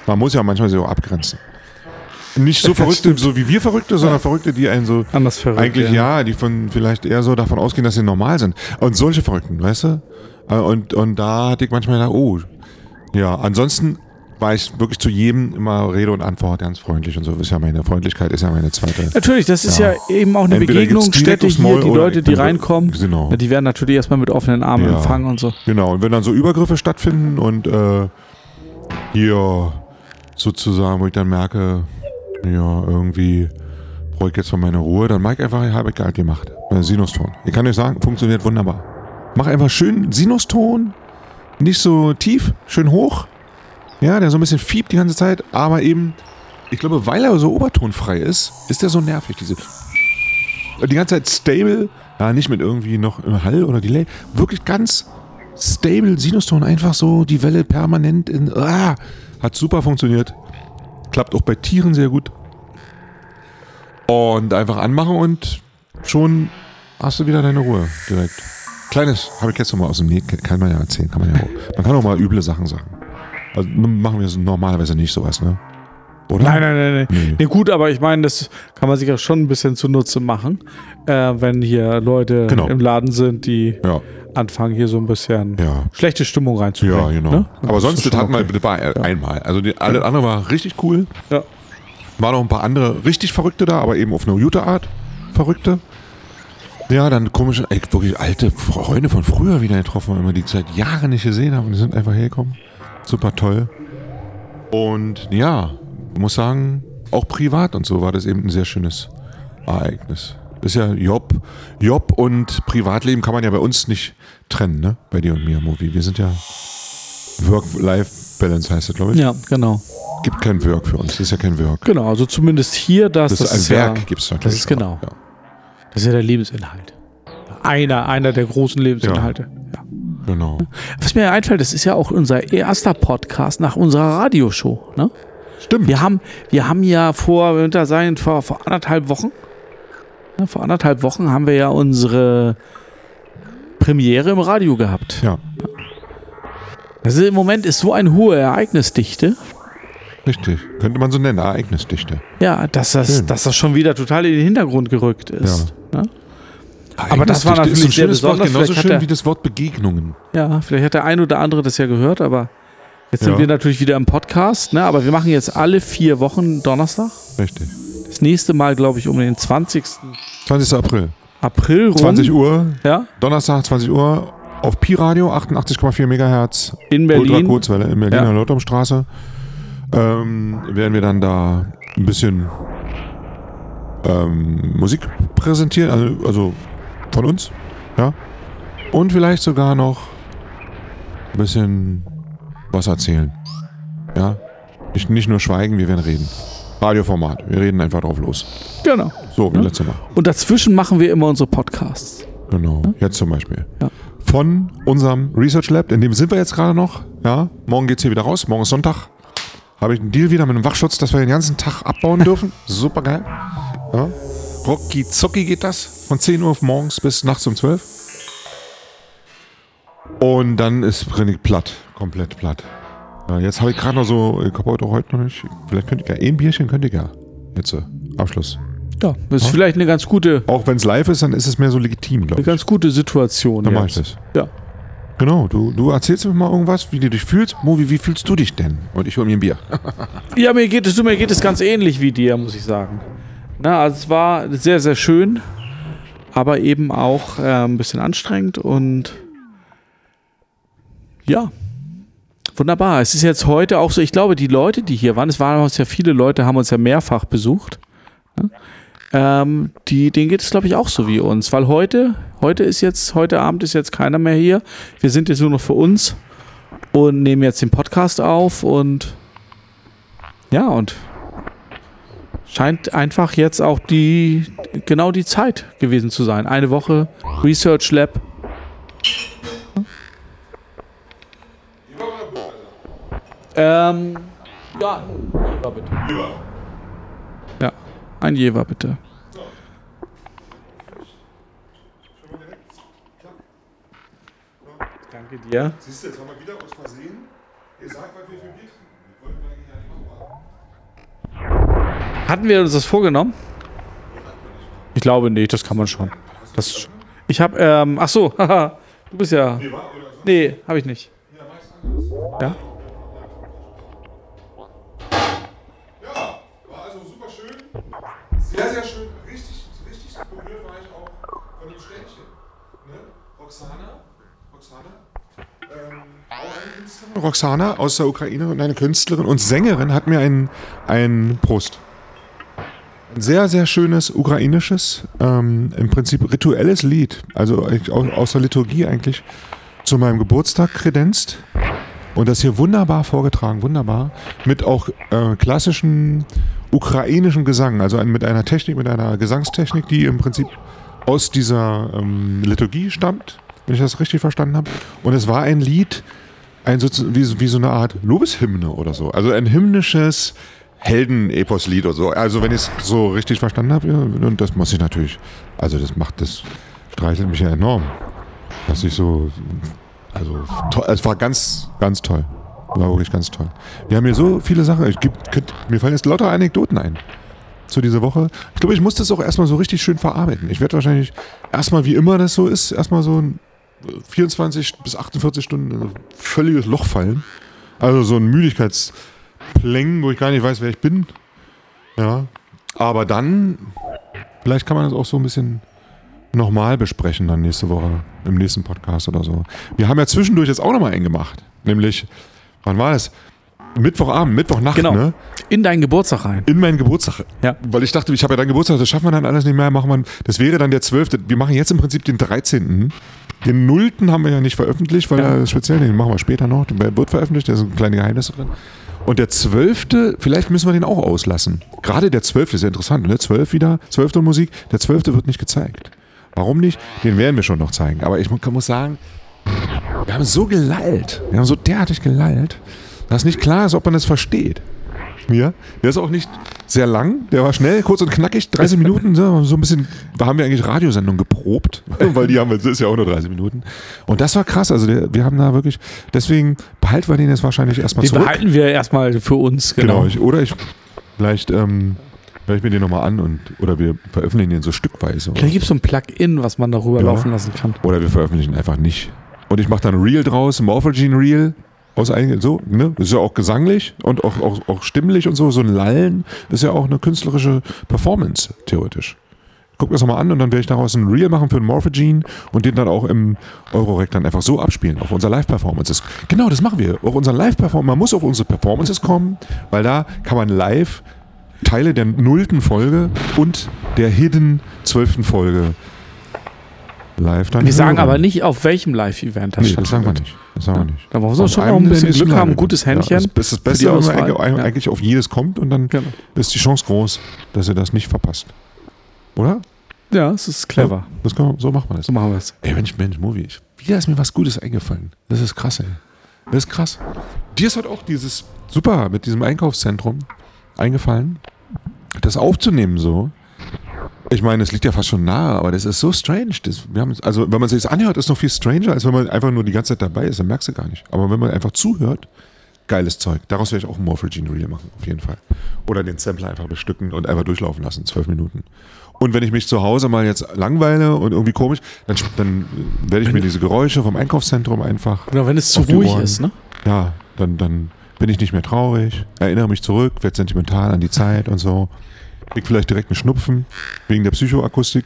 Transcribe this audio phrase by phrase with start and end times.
[0.05, 1.39] Man muss ja manchmal so abgrenzen.
[2.37, 5.61] Nicht so Verrückte, so wie wir Verrückte, sondern Verrückte, die einen so Anders verrückt.
[5.61, 8.55] eigentlich ja, die von vielleicht eher so davon ausgehen, dass sie normal sind.
[8.79, 10.01] Und solche Verrückten, weißt du?
[10.49, 12.39] Äh, Und, und da hatte ich manchmal gedacht, oh,
[13.13, 13.97] ja, ansonsten
[14.37, 17.31] war ich wirklich zu jedem immer Rede und Antwort ganz freundlich und so.
[17.35, 19.09] Ist ja meine Freundlichkeit ist ja meine zweite.
[19.13, 19.93] Natürlich, das ist Ja.
[19.93, 21.79] ja, eben auch eine Entweder Begegnungsstätte hier.
[21.79, 23.29] Die Leute, die reinkommen, Genau.
[23.31, 24.97] ja, die werden natürlich erstmal mit offenen Armen Ja.
[24.97, 25.53] empfangen und so.
[25.65, 28.09] Genau, und wenn dann so Übergriffe stattfinden und äh,
[29.13, 29.71] hier
[30.35, 31.83] sozusagen, wo ich dann merke,
[32.53, 33.49] ja, irgendwie
[34.17, 36.51] brauche ich jetzt mal meine Ruhe, dann mach ich einfach, ich halt gemacht.
[36.71, 37.31] Äh, Sinuston.
[37.45, 38.83] Ich kann euch sagen, funktioniert wunderbar.
[39.35, 40.93] Mach einfach schön Sinuston,
[41.59, 43.27] nicht so tief, schön hoch.
[44.01, 46.13] Ja, der so ein bisschen fiebt die ganze Zeit, aber eben,
[46.71, 49.35] ich glaube, weil er so obertonfrei ist, ist der so nervig.
[49.37, 49.55] Diese
[50.83, 55.05] die ganze Zeit stable, ja, nicht mit irgendwie noch im Hall oder Delay, wirklich ganz
[55.57, 58.95] stable Sinuston, einfach so die Welle permanent in, ah,
[59.41, 60.33] hat super funktioniert.
[61.15, 62.29] Klappt auch bei Tieren sehr gut.
[64.05, 65.61] Und einfach anmachen und
[66.03, 66.49] schon
[67.01, 68.43] hast du wieder deine Ruhe direkt.
[68.89, 71.33] Kleines, habe ich jetzt noch mal aus dem Näh, kann man ja erzählen, kann man
[71.33, 71.75] ja auch.
[71.77, 72.97] Man kann auch mal üble Sachen sagen.
[73.55, 75.57] Also machen wir so normalerweise nicht sowas, ne?
[76.31, 76.43] Oder?
[76.43, 77.07] Nein, nein, nein, nein.
[77.09, 77.35] Nee.
[77.39, 80.59] Nee, gut, aber ich meine, das kann man sich ja schon ein bisschen zunutze machen,
[81.05, 82.67] äh, wenn hier Leute Genau.
[82.67, 84.01] im Laden sind, die Ja,
[84.33, 85.83] anfangen, hier so ein bisschen ja.
[85.91, 86.99] schlechte Stimmung reinzubringen.
[86.99, 87.31] Ja, genau.
[87.31, 87.45] Ne?
[87.61, 88.47] Aber sonst, das hatten wir okay.
[88.47, 89.39] bitte bei einmal.
[89.39, 91.05] Also die, alles andere war richtig cool.
[91.29, 91.43] Ja.
[92.17, 94.87] Waren noch ein paar andere richtig Verrückte da, aber eben auf eine gute Art
[95.33, 95.79] Verrückte.
[96.89, 100.69] Ja, dann komische, ey, wirklich alte Freunde von früher wieder getroffen, immer die ich seit
[100.75, 101.65] Jahren nicht gesehen haben.
[101.67, 102.55] Und die sind einfach hergekommen.
[103.03, 103.69] Super toll.
[104.71, 105.71] Und ja,
[106.19, 109.09] muss sagen, auch privat und so war das eben ein sehr schönes
[109.65, 110.35] Ereignis.
[110.61, 111.33] Ist ja Job,
[111.79, 114.15] Job und Privatleben kann man ja bei uns nicht
[114.49, 114.97] trennen, ne?
[115.11, 115.93] Bei dir und mir, Movi.
[115.93, 116.31] Wir sind ja
[117.43, 119.19] Work-Life-Balance heißt das, glaube ich.
[119.19, 119.81] Ja, genau.
[120.23, 121.11] Gibt kein Work für uns.
[121.11, 121.81] Das ist ja kein Work.
[121.81, 124.53] Genau, also zumindest hier, das, Das, ist ein Werk, ja, gibt es natürlich.
[124.53, 124.93] Das ist genau.
[124.93, 125.09] auch, Ja.
[125.93, 126.93] Das ist ja der Lebensinhalt.
[127.63, 129.43] Einer, einer der großen Lebensinhalte.
[129.73, 129.83] Ja.
[130.25, 130.57] Genau.
[130.99, 134.93] Was mir einfällt, das ist ja auch unser erster Podcast nach unserer Radioshow.
[134.97, 135.09] Ne?
[135.59, 135.87] Stimmt.
[135.87, 139.31] Wir haben, wir haben ja vor, sein, vor, vor anderthalb Wochen,
[140.39, 142.55] ne, vor anderthalb Wochen haben wir ja unsere
[143.79, 145.21] Premiere im Radio gehabt.
[145.23, 145.37] Ja,
[147.03, 149.35] Das ist, Im Moment ist so eine hohe Ereignisdichte,
[150.27, 150.59] richtig.
[150.79, 152.19] Könnte man so nennen, Ereignisdichte.
[152.39, 153.27] ja, dass das, Schön.
[153.27, 155.73] dass das schon wieder total in den Hintergrund gerückt ist.
[155.93, 156.03] Ne?
[156.97, 158.53] Aber das war Ereignisdichte ist natürlich ein sehr schönes Wort, besonders.
[158.53, 160.15] genauso Vielleicht hat schön er- wie das Wort Begegnungen.
[160.33, 162.49] Ja, vielleicht hat der ein oder andere das ja gehört, aber
[163.15, 163.39] jetzt sind Ja.
[163.39, 164.83] wir natürlich wieder im Podcast, ne?
[164.83, 167.09] Aber wir machen jetzt alle vier Wochen Donnerstag.
[167.39, 167.67] Richtig.
[168.07, 169.83] Das nächste Mal, glaube ich, um den 20.
[170.47, 170.77] 20.
[170.77, 171.09] April.
[171.41, 171.97] April rum.
[171.97, 177.47] 20 Uhr, Ja, Donnerstag, 20 Uhr auf Pi Radio, 88,4 Megahertz, in Ultra Berlin.
[177.47, 178.31] Kurzwelle in Berliner Ja.
[178.31, 179.05] Lottomstraße.
[179.93, 182.47] Ähm, werden wir dann da ein bisschen
[184.05, 185.01] ähm, Musik
[185.35, 186.53] präsentieren, also, also
[187.11, 187.51] von uns,
[187.97, 188.13] ja.
[188.91, 189.97] Und vielleicht sogar noch
[191.33, 192.03] ein bisschen
[192.75, 193.31] was erzählen,
[194.15, 194.35] ja.
[194.93, 196.27] Nicht, nicht nur schweigen, wir werden reden.
[196.81, 198.45] Radioformat, wir reden einfach drauf los.
[198.83, 199.11] Genau.
[199.35, 199.63] So, wie Ja.
[199.63, 199.95] letztes Mal.
[200.13, 202.25] Und dazwischen machen wir immer unsere Podcasts.
[202.49, 203.65] Genau, jetzt zum Beispiel.
[203.81, 203.89] Ja.
[204.23, 207.01] Von unserem Research Lab, in dem sind wir jetzt gerade noch.
[207.23, 209.07] Ja, morgen geht's hier wieder raus, morgen ist Sonntag.
[209.81, 212.51] Habe ich einen Deal wieder mit einem Wachschutz, dass wir den ganzen Tag abbauen dürfen.
[212.67, 213.23] Super geil.
[213.93, 214.09] Ja.
[214.67, 215.83] Rocky Zocki geht das.
[216.07, 217.81] Von 10 Uhr morgens bis nachts um 12.
[220.19, 221.73] Und dann ist Brennig platt.
[221.95, 222.63] Komplett platt.
[223.29, 226.03] Ja, jetzt habe ich gerade noch so, ich habe heute heute noch nicht, vielleicht könnte
[226.03, 227.09] ich ja, ein Bierchen könnte ich ja.
[227.57, 227.81] Jetzt, äh,
[228.17, 228.59] Abschluss.
[229.01, 229.53] Ja, das ist Ja.
[229.53, 232.21] vielleicht eine ganz gute, Auch wenn es live ist, dann ist es mehr so legitim,
[232.21, 232.45] glaube eine ich.
[232.45, 233.63] ganz gute Situation.
[233.63, 234.15] Dann mach ich das.
[234.35, 234.47] Ja.
[235.17, 237.55] Genau, du, du erzählst mir mal irgendwas, wie du dich fühlst.
[237.63, 238.77] Movi, wie fühlst du dich denn?
[238.93, 239.57] Und ich hol mir ein Bier.
[240.37, 242.99] Ja, mir geht es, du, mir geht es ganz ähnlich wie dir, muss ich sagen.
[243.59, 245.39] Na, also es war sehr, sehr schön,
[246.33, 249.13] aber eben auch äh, ein bisschen anstrengend und
[251.27, 251.51] ja,
[252.55, 253.01] wunderbar.
[253.01, 255.61] Es ist jetzt heute auch so, ich glaube, die Leute, die hier waren, es waren
[255.61, 257.79] uns ja viele Leute, haben uns ja mehrfach besucht.
[258.41, 258.49] Ne?
[259.13, 262.81] Ähm, die, denen geht es, glaube ich, auch so wie uns, weil heute, heute ist
[262.81, 264.61] jetzt, heute Abend ist jetzt keiner mehr hier.
[264.99, 266.15] Wir sind jetzt nur noch für uns
[266.91, 269.15] und nehmen jetzt den Podcast auf und
[270.51, 270.95] ja, und
[272.47, 274.45] scheint einfach jetzt auch die,
[274.85, 276.47] genau die Zeit gewesen zu sein.
[276.47, 277.07] Eine Woche
[277.43, 278.21] Research Lab.
[283.55, 284.17] Ähm,
[284.79, 285.01] Ja,
[285.33, 285.91] Jever bitte.
[287.61, 287.71] Ja,
[288.19, 288.97] ein Jever bitte.
[295.11, 295.73] Danke dir.
[295.79, 297.17] Siehst du, jetzt haben wir wieder aus Versehen
[297.79, 298.85] gesagt, was wir für Bier trinken.
[299.21, 299.75] Das wollten wir eigentlich ja
[301.39, 301.49] nicht
[302.11, 302.27] machen.
[302.29, 303.33] Hatten wir uns das vorgenommen?
[304.93, 306.11] Ich glaube nicht, das kann man schon.
[306.55, 306.87] Das,
[307.27, 308.77] ich habe, ähm, ach so, haha,
[309.11, 309.55] du bist ja.
[309.57, 310.19] Nee, war, oder so?
[310.23, 311.11] Nee, habe ich nicht.
[311.37, 312.41] Ja, meist anders.
[312.41, 312.47] Ja?
[312.47, 312.55] Ja,
[327.17, 330.49] Roxana aus der Ukraine und eine Künstlerin und Sängerin hat mir ein,
[330.87, 331.79] ein Prost.
[333.15, 337.67] Ein sehr, sehr schönes ukrainisches, ähm, im Prinzip rituelles Lied, also
[338.13, 339.23] aus, der Liturgie eigentlich,
[339.83, 341.37] zu meinem Geburtstag kredenzt.
[342.15, 344.11] Und das hier wunderbar vorgetragen, wunderbar.
[344.45, 346.25] Mit auch äh, klassischen
[346.71, 350.47] ukrainischen Gesang, also mit einer Technik, mit einer Gesangstechnik, die im Prinzip
[351.05, 354.71] aus dieser ähm, Liturgie stammt, wenn ich das richtig verstanden habe.
[355.03, 356.03] Und es war ein Lied,
[356.65, 359.11] ein wie, wie so eine Art Lobeshymne oder so.
[359.11, 360.33] Also ein hymnisches
[360.79, 362.09] Helden-Epos-Lied oder so.
[362.11, 365.17] Also wenn ich es so richtig verstanden habe, und das muss ich natürlich,
[365.57, 366.43] also das macht, das
[366.93, 367.83] streichelt mich ja enorm.
[368.67, 369.31] Dass ich so,
[370.13, 370.39] also
[370.87, 372.25] es war ganz, ganz toll.
[372.69, 373.47] War wirklich ganz toll.
[373.87, 376.97] Wir haben hier so viele Sachen, ich könnt, mir fallen jetzt lauter Anekdoten ein
[377.67, 378.27] zu dieser Woche.
[378.53, 380.49] Ich glaube, ich muss das auch erstmal so richtig schön verarbeiten.
[380.49, 381.13] Ich werde wahrscheinlich
[381.51, 383.39] erstmal, wie immer das so ist, erstmal so ein
[384.09, 387.23] 24 bis 48 Stunden in ein völliges Loch fallen.
[387.79, 391.05] Also so ein Müdigkeitsplängen, wo ich gar nicht weiß, wer ich bin.
[391.97, 392.25] Ja.
[392.75, 393.57] Aber dann,
[394.43, 395.61] vielleicht kann man das auch so ein bisschen
[396.33, 399.43] nochmal besprechen dann nächste Woche im nächsten Podcast oder so.
[399.77, 401.43] Wir haben ja zwischendurch jetzt auch nochmal einen gemacht.
[401.63, 402.05] Nämlich,
[402.63, 403.11] wann war das?
[403.79, 404.93] Mittwochabend, Mittwochnacht, Genau.
[404.93, 405.13] ne?
[405.49, 406.43] In deinen Geburtstag rein.
[406.45, 407.25] In meinen Geburtstag.
[407.43, 407.55] Ja.
[407.69, 409.69] Weil ich dachte, ich habe ja deinen Geburtstag, das schaffen wir dann alles nicht mehr.
[409.71, 411.09] Machen wir, das wäre dann der 12.
[411.27, 412.91] Wir machen jetzt im Prinzip den 13.
[413.45, 413.91] Den 0.
[414.07, 415.35] haben wir ja nicht veröffentlicht, weil Ja.
[415.35, 416.65] er speziell, den machen wir später noch.
[416.65, 418.47] Der wird veröffentlicht, da sind kleine Geheimnisse drin.
[419.05, 421.61] Und der 12., vielleicht müssen wir den auch auslassen.
[421.83, 422.53] Gerade der 12.
[422.55, 423.19] ist ja interessant, ne?
[423.19, 424.15] 12 wieder, 12.
[424.23, 424.49] Musik.
[424.71, 425.13] Der 12.
[425.13, 425.91] wird nicht gezeigt.
[426.33, 426.79] Warum nicht?
[427.03, 428.01] Den werden wir schon noch zeigen.
[428.03, 428.97] Aber ich mu- muss sagen,
[430.05, 431.21] wir haben so gelallt.
[431.29, 432.57] Wir haben so derartig gelallt,
[433.09, 434.61] dass nicht klar ist, ob man das versteht.
[435.27, 436.29] Ja, der ist auch nicht
[436.67, 439.87] sehr lang, der war schnell, kurz und knackig, 30 Minuten, so ein bisschen,
[440.19, 443.29] da haben wir eigentlich Radiosendungen geprobt, weil die haben, das ist ja auch nur 30
[443.31, 443.63] Minuten.
[444.05, 445.79] Und das war krass, also der, wir haben da wirklich,
[446.13, 448.23] deswegen behalten wir den jetzt wahrscheinlich erstmal Den zurück.
[448.25, 450.05] behalten wir erstmal für uns, Genau, genau.
[450.05, 450.53] ich, oder ich,
[451.17, 451.95] vielleicht, ähm,
[452.47, 455.31] ich mir den nochmal an und, oder wir veröffentlichen den so stückweise.
[455.33, 457.05] Vielleicht gibt es so ein Plugin, was man darüber Ja.
[457.07, 457.73] laufen lassen kann.
[457.81, 459.11] Oder wir veröffentlichen einfach nicht.
[459.49, 461.55] Und ich mache dann ein Reel draus, Morphogene Reel.
[461.95, 462.91] Aus einigen, so, ne?
[462.97, 465.49] Das ist ja auch gesanglich und auch, auch, auch stimmlich und so.
[465.51, 469.15] So ein Lallen ist ja auch eine künstlerische Performance, theoretisch.
[469.77, 472.21] Guck das nochmal an und dann werde ich daraus ein Reel machen für ein Morphogene
[472.51, 473.35] und den dann auch im
[473.73, 476.01] Eurorec dann einfach so abspielen, auf unsere Live-Performances.
[476.27, 476.97] Genau, das machen wir.
[477.03, 477.87] Auf unseren Live-Performances.
[477.87, 479.37] Man muss auf unsere Performances kommen,
[479.71, 481.03] weil da kann man live
[481.63, 485.73] Teile der nullten Folge und der hidden zwölften Folge
[487.17, 488.09] live dann Wir sagen hören.
[488.09, 490.23] aber nicht, auf welchem Live-Event das Nee, das sagen wir stattfindet.
[490.23, 490.35] nicht.
[490.55, 491.07] Das sagen wir nicht.
[491.11, 493.17] Da brauchen wir schon noch ein bisschen Glück haben, ein gutes Händchen.
[493.19, 494.91] Ja, das ist das Beste, wenn man eigentlich, Ja.
[494.91, 496.07] auf jedes kommt und dann Genau.
[496.35, 497.19] ist die Chance groß,
[497.53, 498.47] dass ihr das nicht verpasst.
[499.35, 499.61] Oder?
[500.11, 501.05] Ja, es ist clever.
[501.35, 502.05] Kann, man- so macht man das.
[502.05, 502.53] So machen wir es.
[502.61, 503.41] Ey, Mensch, Mensch, Movie.
[503.47, 505.11] ich- Wieder ist mir was Gutes eingefallen.
[505.29, 505.85] Das ist krass, ey.
[506.47, 506.99] Das ist krass.
[507.57, 510.19] Dir ist halt auch dieses, super, mit diesem Einkaufszentrum
[510.77, 511.39] eingefallen,
[512.21, 513.29] das aufzunehmen so.
[514.35, 516.55] Ich meine, es liegt ja fast schon nahe, aber das ist so strange.
[516.63, 519.13] Das, haben, also, wenn man sich das anhört, ist es noch viel stranger, als wenn
[519.13, 520.39] man einfach nur die ganze Zeit dabei ist.
[520.41, 521.05] Dann merkst du gar nicht.
[521.09, 522.27] Aber wenn man einfach zuhört,
[522.87, 523.39] geiles Zeug.
[523.47, 525.37] Daraus werde ich auch ein Morphogene Reel machen, auf jeden Fall.
[525.89, 528.63] Oder den Sampler einfach bestücken und einfach durchlaufen lassen, zwölf Minuten.
[529.13, 532.65] Und wenn ich mich zu Hause mal jetzt langweile und irgendwie komisch, dann, dann
[533.07, 536.23] werde ich mir diese Geräusche vom Einkaufszentrum einfach, Genau, wenn es zu ruhig Ohren.
[536.23, 536.51] ist, ne?
[536.85, 541.09] ja, dann, dann bin ich nicht mehr traurig, erinnere mich zurück, werde sentimental an die
[541.09, 541.87] Zeit und so.
[542.51, 543.65] Krieg vielleicht direkt einen Schnupfen
[544.07, 545.05] wegen der Psychoakustik,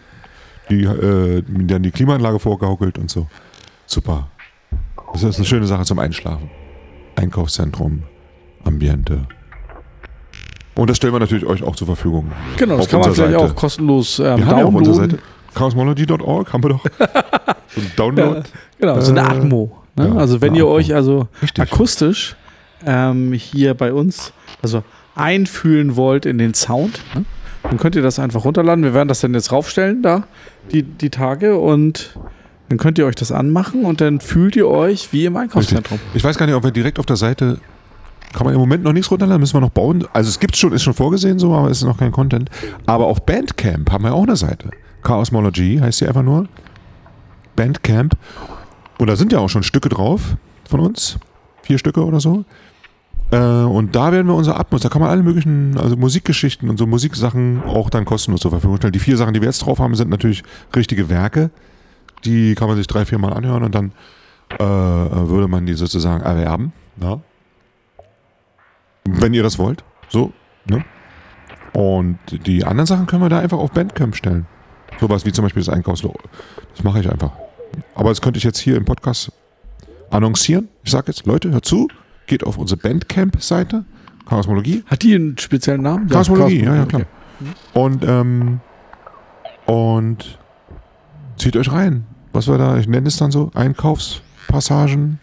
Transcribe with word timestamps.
die 0.69 0.84
äh, 0.84 1.43
dann 1.47 1.84
die 1.84 1.91
Klimaanlage 1.91 2.39
vorgaukelt 2.39 2.97
und 2.97 3.10
so. 3.10 3.28
Super. 3.86 4.28
Das 5.13 5.23
ist 5.23 5.38
eine 5.38 5.45
schöne 5.45 5.65
Sache 5.67 5.84
zum 5.86 5.97
Einschlafen. 5.99 6.49
Einkaufszentrum, 7.15 8.04
Ambiente. 8.63 9.25
Und 10.75 10.89
das 10.89 10.97
stellen 10.97 11.13
wir 11.13 11.19
natürlich 11.19 11.45
euch 11.45 11.63
auch 11.63 11.75
zur 11.75 11.88
Verfügung. 11.88 12.32
Genau, 12.58 12.78
das 12.78 12.88
kann 12.88 13.02
man 13.02 13.13
vielleicht 13.13 13.34
Seite. 13.34 13.43
auch 13.43 13.56
kostenlos 13.56 14.19
ähm, 14.19 14.38
Wir 14.38 14.45
haben 14.45 14.60
ja 14.60 14.65
auf 14.65 14.73
unserer. 14.73 14.95
Seite 14.95 15.19
chaosmology.org 15.56 16.54
haben 16.54 16.63
wir 16.63 16.69
doch 16.69 16.84
so 17.67 17.82
ein 17.82 17.91
Download. 17.97 18.43
Genau, 18.78 18.99
so 19.02 19.12
eine 19.12 19.21
Äh, 19.21 19.23
Atmo. 19.23 19.78
Ne? 19.95 20.08
ja, 20.08 20.15
also 20.15 20.39
wenn 20.41 20.54
ihr 20.56 20.63
Atmo. 20.63 20.73
euch 20.75 20.93
also 20.93 21.28
Richtig. 21.41 21.63
akustisch 21.73 22.36
ähm, 22.86 23.34
hier 23.34 23.73
bei 23.73 23.91
uns 23.91 24.32
also 24.62 24.84
einfühlen 25.19 25.95
wollt 25.95 26.25
in 26.25 26.38
den 26.38 26.53
Sound, 26.53 26.99
ne? 27.13 27.25
dann 27.63 27.77
könnt 27.77 27.95
ihr 27.95 28.01
das 28.01 28.19
einfach 28.19 28.45
runterladen. 28.45 28.84
Wir 28.84 28.93
werden 28.93 29.08
das 29.08 29.19
dann 29.19 29.34
jetzt 29.34 29.51
raufstellen 29.51 30.01
da, 30.01 30.23
die, 30.71 30.84
die 30.84 31.10
Tage 31.10 31.58
und 31.58 32.17
dann 32.69 32.77
könnt 32.77 32.97
ihr 32.97 33.05
euch 33.05 33.15
das 33.15 33.32
anmachen 33.32 33.84
und 33.84 33.99
dann 33.99 34.19
fühlt 34.19 34.55
ihr 34.55 34.67
euch 34.67 35.12
wie 35.12 35.25
im 35.25 35.36
Einkaufszentrum. 35.36 35.99
Ich 36.13 36.23
weiß 36.23 36.38
gar 36.38 36.45
nicht, 36.45 36.55
ob 36.55 36.63
wir 36.63 36.71
direkt 36.71 36.99
auf 36.99 37.05
der 37.05 37.17
Seite 37.17 37.60
Kann 38.32 38.45
man 38.45 38.53
im 38.53 38.60
Moment 38.60 38.84
noch 38.84 38.93
nichts 38.93 39.10
runterladen, 39.10 39.39
müssen 39.39 39.55
wir 39.55 39.62
noch 39.62 39.71
bauen. 39.71 40.05
Also 40.13 40.29
es 40.29 40.39
gibt 40.39 40.55
schon, 40.55 40.71
ist 40.71 40.84
schon 40.84 40.93
vorgesehen 40.93 41.39
so, 41.39 41.53
aber 41.53 41.69
es 41.69 41.79
ist 41.79 41.84
noch 41.84 41.97
kein 41.97 42.12
Content. 42.12 42.49
Aber 42.86 43.08
auf 43.08 43.25
Bandcamp 43.25 43.91
haben 43.91 44.03
wir 44.03 44.13
auch 44.13 44.23
eine 44.23 44.36
Seite. 44.36 44.69
Chaosmology 45.01 45.79
heißt 45.82 45.99
sie 45.99 46.08
einfach 46.08 46.23
nur. 46.23 46.47
Bandcamp. 47.55 48.15
Und 48.99 49.08
da 49.08 49.15
sind 49.15 49.32
ja 49.32 49.39
auch 49.39 49.49
schon 49.49 49.63
Stücke 49.63 49.89
drauf 49.89 50.36
von 50.69 50.79
uns. 50.79 51.17
Vier 51.63 51.79
Stücke 51.79 52.05
oder 52.05 52.19
so. 52.19 52.45
Äh, 53.31 53.37
und 53.37 53.95
da 53.95 54.11
werden 54.11 54.27
wir 54.27 54.35
unser 54.35 54.59
Atmos, 54.59 54.81
da 54.81 54.89
kann 54.89 55.01
man 55.01 55.11
alle 55.11 55.21
möglichen, 55.21 55.77
also 55.77 55.95
Musikgeschichten 55.95 56.69
und 56.69 56.77
so 56.77 56.87
Musiksachen 56.87 57.63
auch 57.63 57.89
dann 57.89 58.05
kostenlos 58.05 58.41
zur 58.41 58.51
Verfügung 58.51 58.77
stellen. 58.77 58.93
Die 58.93 58.99
vier 58.99 59.17
Sachen, 59.17 59.33
die 59.33 59.41
wir 59.41 59.47
jetzt 59.47 59.59
drauf 59.59 59.79
haben, 59.79 59.95
sind 59.95 60.09
natürlich 60.09 60.43
richtige 60.75 61.09
Werke. 61.09 61.51
Die 62.25 62.55
kann 62.55 62.67
man 62.67 62.77
sich 62.77 62.87
drei, 62.87 63.05
vier 63.05 63.19
Mal 63.19 63.33
anhören 63.33 63.63
und 63.63 63.75
dann 63.75 63.91
äh, 64.57 64.59
würde 64.59 65.47
man 65.47 65.65
die 65.65 65.73
sozusagen 65.73 66.23
erwerben. 66.23 66.73
Ja. 67.01 67.19
Wenn 69.05 69.33
ihr 69.33 69.43
das 69.43 69.59
wollt. 69.59 69.83
So. 70.09 70.33
Ne? 70.65 70.83
Und 71.73 72.17
die 72.45 72.65
anderen 72.65 72.87
Sachen 72.87 73.05
können 73.05 73.21
wir 73.21 73.29
da 73.29 73.39
einfach 73.39 73.59
auf 73.59 73.71
Bandcamp 73.71 74.15
stellen. 74.15 74.47
Sowas 74.99 75.25
wie 75.25 75.31
zum 75.31 75.43
Beispiel 75.43 75.63
das 75.63 75.73
Einkaufslogo. 75.73 76.19
Das 76.73 76.83
mache 76.83 76.99
ich 76.99 77.09
einfach. 77.09 77.31
Aber 77.95 78.09
das 78.09 78.21
könnte 78.21 78.37
ich 78.37 78.43
jetzt 78.43 78.59
hier 78.59 78.75
im 78.75 78.85
Podcast 78.85 79.31
annoncieren. 80.09 80.67
Ich 80.83 80.91
sage 80.91 81.05
jetzt, 81.07 81.25
Leute, 81.25 81.51
hört 81.51 81.65
zu, 81.65 81.87
geht 82.29 82.45
auf 82.45 82.57
unsere 82.57 82.79
Bandcamp-Seite, 82.79 83.83
Chaosmologie. 84.25 84.83
Hat 84.85 85.03
die 85.03 85.15
einen 85.15 85.37
speziellen 85.37 85.81
Namen? 85.81 86.07
Chaosmologie, 86.07 86.63
ja, 86.63 86.75
ja, 86.75 86.85
klar. 86.85 87.01
okay. 87.01 87.51
Und, 87.73 88.05
ähm, 88.07 88.61
und 89.65 90.39
zieht 91.37 91.57
euch 91.57 91.71
rein. 91.71 92.05
Was 92.31 92.47
wir 92.47 92.57
da, 92.57 92.77
ich 92.77 92.87
nenne 92.87 93.07
es 93.07 93.17
dann 93.17 93.31
so, 93.31 93.51
Einkaufspassagen, 93.55 95.19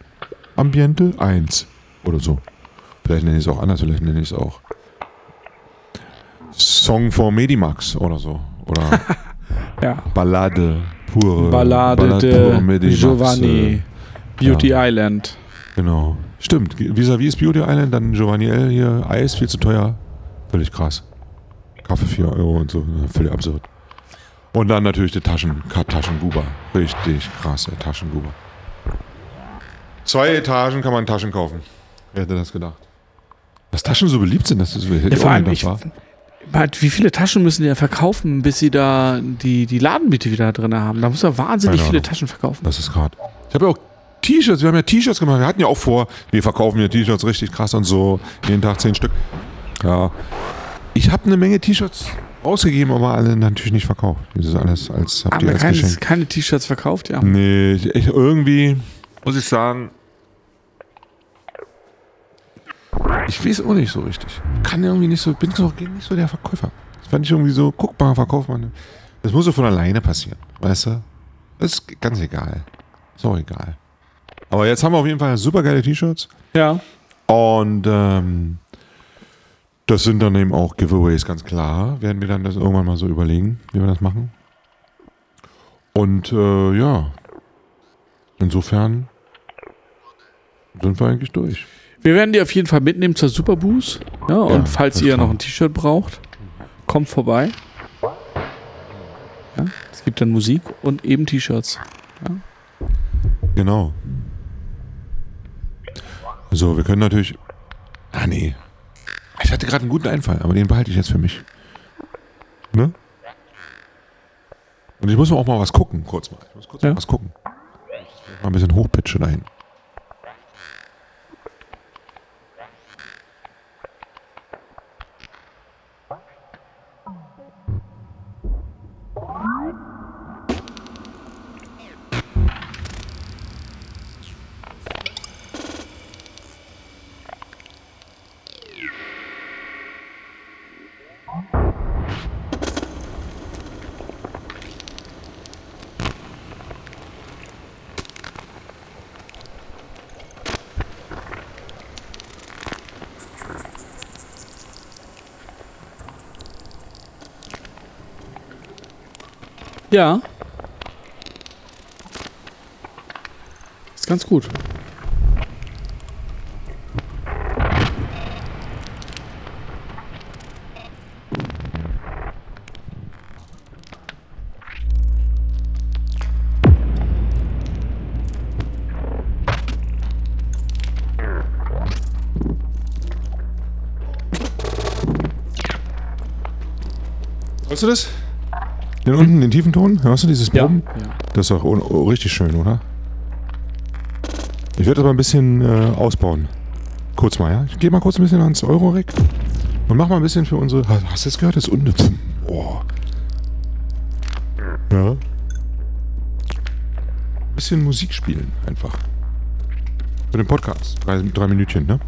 Ambiente 0.56 1.12
1 1.18 1.66
oder 2.04 2.18
so. 2.20 2.38
Vielleicht 3.04 3.24
nenne 3.24 3.38
ich 3.38 3.46
es 3.46 3.48
auch 3.48 3.62
anders, 3.62 3.80
vielleicht 3.80 4.02
nenne 4.02 4.20
ich 4.20 4.32
es 4.32 4.36
auch 4.36 4.60
Song 6.50 7.12
for 7.12 7.30
Medimax 7.30 7.96
oder 7.96 8.18
so. 8.18 8.40
Oder 8.66 9.00
Ja. 9.82 10.02
Ballade 10.14 10.78
pure. 11.12 11.50
Ballade 11.50 12.08
pure 12.08 12.18
de 12.18 12.60
Medimax, 12.60 12.98
Giovanni, 12.98 13.74
äh, 13.74 13.80
Beauty 14.36 14.68
ja. 14.68 14.86
Island. 14.86 15.36
Genau. 15.76 16.16
Stimmt. 16.38 16.76
Vis-à-vis 16.78 17.28
ist 17.28 17.36
Beauty 17.38 17.60
Island, 17.60 17.92
dann 17.94 18.12
Giovanni 18.12 18.46
L. 18.46 18.70
hier, 18.70 19.04
Eis 19.08 19.34
viel 19.34 19.48
zu 19.48 19.56
teuer. 19.58 19.94
Völlig 20.50 20.70
krass. 20.70 21.02
Kaffee 21.84 22.06
4 22.06 22.32
Euro 22.32 22.58
und 22.58 22.70
so. 22.70 22.80
ja, 22.80 23.08
Völlig 23.08 23.32
absurd. 23.32 23.62
Und 24.52 24.68
dann 24.68 24.82
natürlich 24.82 25.12
die 25.12 25.20
Taschen, 25.20 25.62
Taschenguber. 25.88 26.44
Richtig 26.74 27.28
krass, 27.40 27.68
ey, 27.68 27.76
Taschenguber. 27.78 28.30
Zwei 30.04 30.34
Etagen 30.36 30.82
kann 30.82 30.92
man 30.92 31.04
Taschen 31.04 31.30
kaufen. 31.30 31.60
Wer 32.14 32.22
hätte 32.22 32.34
das 32.34 32.52
gedacht? 32.52 32.76
Dass 33.70 33.82
Taschen 33.82 34.08
so 34.08 34.18
beliebt 34.18 34.46
sind, 34.46 34.58
das 34.58 34.74
ist 34.74 34.88
hätte 34.88 35.08
Ja, 35.10 35.16
vor 35.16 35.30
allem, 35.30 35.48
ich, 35.50 35.66
wie 36.80 36.90
viele 36.90 37.10
Taschen 37.10 37.42
müssen 37.42 37.62
die 37.62 37.68
ja 37.68 37.74
verkaufen, 37.74 38.42
bis 38.42 38.58
sie 38.58 38.70
da 38.70 39.20
die, 39.20 39.66
die 39.66 39.78
Ladenmiete 39.78 40.30
wieder 40.30 40.52
drin 40.52 40.74
haben? 40.74 41.00
Da 41.02 41.10
muss 41.10 41.22
er 41.24 41.36
wahnsinnig 41.36 41.78
Keine 41.80 41.88
viele 41.90 41.98
Ahnung. 41.98 42.08
Taschen 42.08 42.28
verkaufen. 42.28 42.64
Das 42.64 42.78
ist 42.78 42.92
gerade. 42.92 43.16
Ich 43.48 43.54
habe 43.54 43.66
ja 43.66 43.72
auch 43.72 43.78
T-Shirts, 44.26 44.60
wir 44.60 44.68
haben 44.68 44.74
ja 44.74 44.82
T-Shirts 44.82 45.20
gemacht. 45.20 45.38
Wir 45.38 45.46
hatten 45.46 45.60
ja 45.60 45.68
auch 45.68 45.76
vor, 45.76 46.08
wir 46.32 46.42
verkaufen 46.42 46.80
ja 46.80 46.88
T-Shirts 46.88 47.24
richtig 47.24 47.52
krass 47.52 47.74
und 47.74 47.84
so. 47.84 48.18
Jeden 48.48 48.60
Tag 48.60 48.80
zehn 48.80 48.92
Stück. 48.92 49.12
Ja. 49.84 50.10
Ich 50.94 51.12
habe 51.12 51.26
eine 51.26 51.36
Menge 51.36 51.60
T-Shirts 51.60 52.06
ausgegeben, 52.42 52.90
aber 52.90 53.14
alle 53.14 53.36
natürlich 53.36 53.72
nicht 53.72 53.86
verkauft. 53.86 54.20
Das 54.34 54.46
ist 54.46 54.56
alles 54.56 54.90
als, 54.90 55.24
habt 55.24 55.44
ihr 55.44 55.50
als 55.50 55.60
keine, 55.60 55.76
Geschenk. 55.76 56.00
keine 56.00 56.26
T-Shirts 56.26 56.66
verkauft? 56.66 57.08
Ja. 57.08 57.22
Nee, 57.22 57.74
ich, 57.74 58.08
irgendwie 58.08 58.76
muss 59.24 59.36
ich 59.36 59.44
sagen, 59.44 59.90
ich 63.28 63.46
weiß 63.46 63.60
auch 63.60 63.74
nicht 63.74 63.92
so 63.92 64.00
richtig. 64.00 64.40
Kann 64.64 64.82
irgendwie 64.82 65.06
nicht 65.06 65.20
so, 65.20 65.34
bin 65.34 65.52
so, 65.52 65.72
nicht 65.78 66.02
so 66.02 66.16
der 66.16 66.26
Verkäufer. 66.26 66.72
Das 66.98 67.08
fand 67.12 67.24
ich 67.24 67.30
irgendwie 67.30 67.52
so, 67.52 67.70
guck 67.70 67.96
mal, 68.00 68.12
verkauf 68.12 68.48
mal. 68.48 68.72
Das 69.22 69.30
muss 69.30 69.44
so 69.44 69.52
von 69.52 69.66
alleine 69.66 70.00
passieren, 70.00 70.38
weißt 70.60 70.86
du? 70.86 71.02
Das 71.60 71.74
ist 71.74 72.00
ganz 72.00 72.20
egal. 72.20 72.64
Ist 73.14 73.24
auch 73.24 73.38
egal. 73.38 73.76
Aber 74.50 74.66
jetzt 74.66 74.82
haben 74.84 74.92
wir 74.92 74.98
auf 74.98 75.06
jeden 75.06 75.18
Fall 75.18 75.36
super 75.36 75.62
geile 75.62 75.82
T-Shirts. 75.82 76.28
ja. 76.54 76.80
Und 77.28 77.84
ähm, 77.88 78.58
das 79.86 80.04
sind 80.04 80.20
dann 80.20 80.36
eben 80.36 80.52
auch 80.54 80.76
Giveaways, 80.76 81.24
ganz 81.24 81.42
klar. 81.44 82.00
Werden 82.00 82.20
wir 82.20 82.28
dann 82.28 82.44
das 82.44 82.54
irgendwann 82.54 82.86
mal 82.86 82.96
so 82.96 83.08
überlegen, 83.08 83.58
wie 83.72 83.80
wir 83.80 83.86
das 83.88 84.00
machen. 84.00 84.30
Und 85.92 86.30
äh, 86.32 86.78
ja, 86.78 87.10
insofern 88.38 89.08
sind 90.80 91.00
wir 91.00 91.08
eigentlich 91.08 91.32
durch. 91.32 91.66
Wir 92.00 92.14
werden 92.14 92.32
die 92.32 92.40
auf 92.40 92.52
jeden 92.54 92.68
Fall 92.68 92.80
mitnehmen 92.80 93.16
zur 93.16 93.28
Superboost. 93.28 94.00
Ja, 94.28 94.36
und 94.36 94.52
Ja, 94.52 94.64
falls 94.66 95.02
ihr 95.02 95.14
klar. 95.14 95.26
noch 95.26 95.32
ein 95.32 95.38
T-Shirt 95.38 95.72
braucht, 95.74 96.20
kommt 96.86 97.08
vorbei. 97.08 97.48
Ja, 99.56 99.64
es 99.92 100.04
gibt 100.04 100.20
dann 100.20 100.30
Musik 100.30 100.62
und 100.82 101.04
eben 101.04 101.26
T-Shirts. 101.26 101.80
Genau. 103.56 103.92
So, 106.50 106.76
wir 106.76 106.84
können 106.84 107.00
natürlich. 107.00 107.36
Ah, 108.12 108.26
nee. 108.26 108.54
Ich 109.42 109.52
hatte 109.52 109.66
gerade 109.66 109.82
einen 109.82 109.90
guten 109.90 110.08
Einfall, 110.08 110.40
aber 110.42 110.54
den 110.54 110.66
behalte 110.66 110.90
ich 110.90 110.96
jetzt 110.96 111.10
für 111.10 111.18
mich. 111.18 111.42
Ne? 112.72 112.92
Und 115.00 115.10
ich 115.10 115.16
muss 115.16 115.30
auch 115.30 115.46
mal 115.46 115.58
was 115.60 115.72
gucken, 115.72 116.04
kurz 116.04 116.30
mal. 116.30 116.38
Ich 116.48 116.54
muss 116.54 116.68
kurz 116.68 116.82
Ja. 116.82 116.90
mal 116.90 116.96
was 116.96 117.06
gucken. 117.06 117.32
Mal 118.42 118.48
ein 118.48 118.52
bisschen 118.52 118.74
hochpitchen 118.74 119.20
dahin. 119.20 119.44
Ja. 159.96 160.20
Ist 163.94 164.06
ganz 164.06 164.26
gut. 164.26 164.46
Hörst 187.70 187.82
du 187.82 187.86
das? 187.86 188.25
Den 189.06 189.14
unten, 189.14 189.40
den 189.40 189.50
tiefen 189.52 189.72
Ton? 189.72 190.02
Hörst 190.02 190.24
du 190.24 190.26
dieses 190.26 190.50
Brummen? 190.50 190.82
ja. 191.00 191.06
Das 191.32 191.46
ist 191.46 191.50
doch 191.50 191.62
oh, 191.62 192.08
richtig 192.08 192.32
schön, 192.32 192.54
oder? 192.56 192.80
Ich 194.78 194.84
werde 194.84 194.96
das 194.96 195.04
mal 195.04 195.10
ein 195.10 195.16
bisschen 195.16 195.62
äh, 195.62 195.92
ausbauen. 195.96 196.48
Kurz 197.14 197.38
mal, 197.38 197.52
ja? 197.52 197.64
Ich 197.70 197.78
gehe 197.78 197.90
mal 197.90 198.00
kurz 198.00 198.18
ein 198.18 198.22
bisschen 198.22 198.40
ans 198.40 198.64
Eurorack 198.64 199.06
und 199.88 199.96
mach 199.96 200.08
mal 200.08 200.16
ein 200.16 200.22
bisschen 200.22 200.44
für 200.44 200.56
unsere. 200.56 200.86
Hast, 200.88 201.24
du 201.24 201.28
das 201.28 201.38
gehört? 201.38 201.56
Das 201.56 201.64
ist 201.64 201.70
unten. 201.72 202.18
Boah. 202.46 202.84
Ja. 204.92 205.16
Bisschen 207.54 207.84
Musik 207.84 208.12
spielen, 208.12 208.52
einfach. 208.66 208.94
Für 210.30 210.38
den 210.38 210.46
Podcast. 210.46 210.98
Drei, 211.04 211.22
drei 211.22 211.46
Minütchen, 211.46 211.86
ne? 211.86 212.00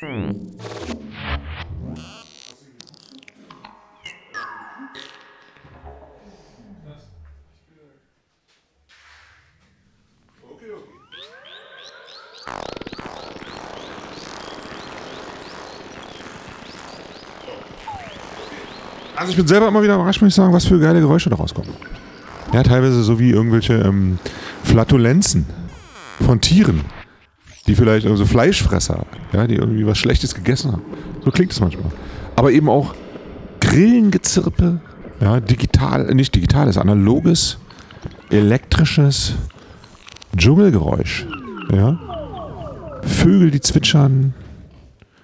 Also 0.00 0.48
ich 19.32 19.36
bin 19.36 19.46
selber 19.46 19.68
immer 19.68 19.82
wieder 19.82 19.96
überrascht, 19.96 20.22
muss 20.22 20.28
ich 20.28 20.34
sagen, 20.34 20.54
was 20.54 20.64
für 20.64 20.80
geile 20.80 21.00
Geräusche 21.00 21.28
da 21.28 21.36
rauskommen. 21.36 21.74
Ja, 22.54 22.62
teilweise 22.62 23.02
so 23.02 23.18
wie 23.18 23.32
irgendwelche 23.32 23.74
ähm, 23.74 24.18
Flatulenzen 24.64 25.44
von 26.24 26.40
Tieren, 26.40 26.86
die 27.70 27.76
vielleicht 27.76 28.04
also 28.04 28.26
Fleischfresser, 28.26 29.06
ja, 29.32 29.46
die 29.46 29.54
irgendwie 29.54 29.86
was 29.86 29.96
Schlechtes 29.96 30.34
gegessen 30.34 30.72
haben. 30.72 30.82
So 31.24 31.30
klingt 31.30 31.52
es 31.52 31.60
manchmal. 31.60 31.92
Aber 32.34 32.50
eben 32.50 32.68
auch 32.68 32.94
Grillengezirpe, 33.60 34.80
ja, 35.20 35.38
digital, 35.38 36.12
nicht 36.14 36.34
digitales, 36.34 36.76
analoges, 36.78 37.58
elektrisches 38.28 39.34
Dschungelgeräusch. 40.36 41.26
Ja. 41.72 42.00
Vögel, 43.02 43.52
die 43.52 43.60
zwitschern, 43.60 44.34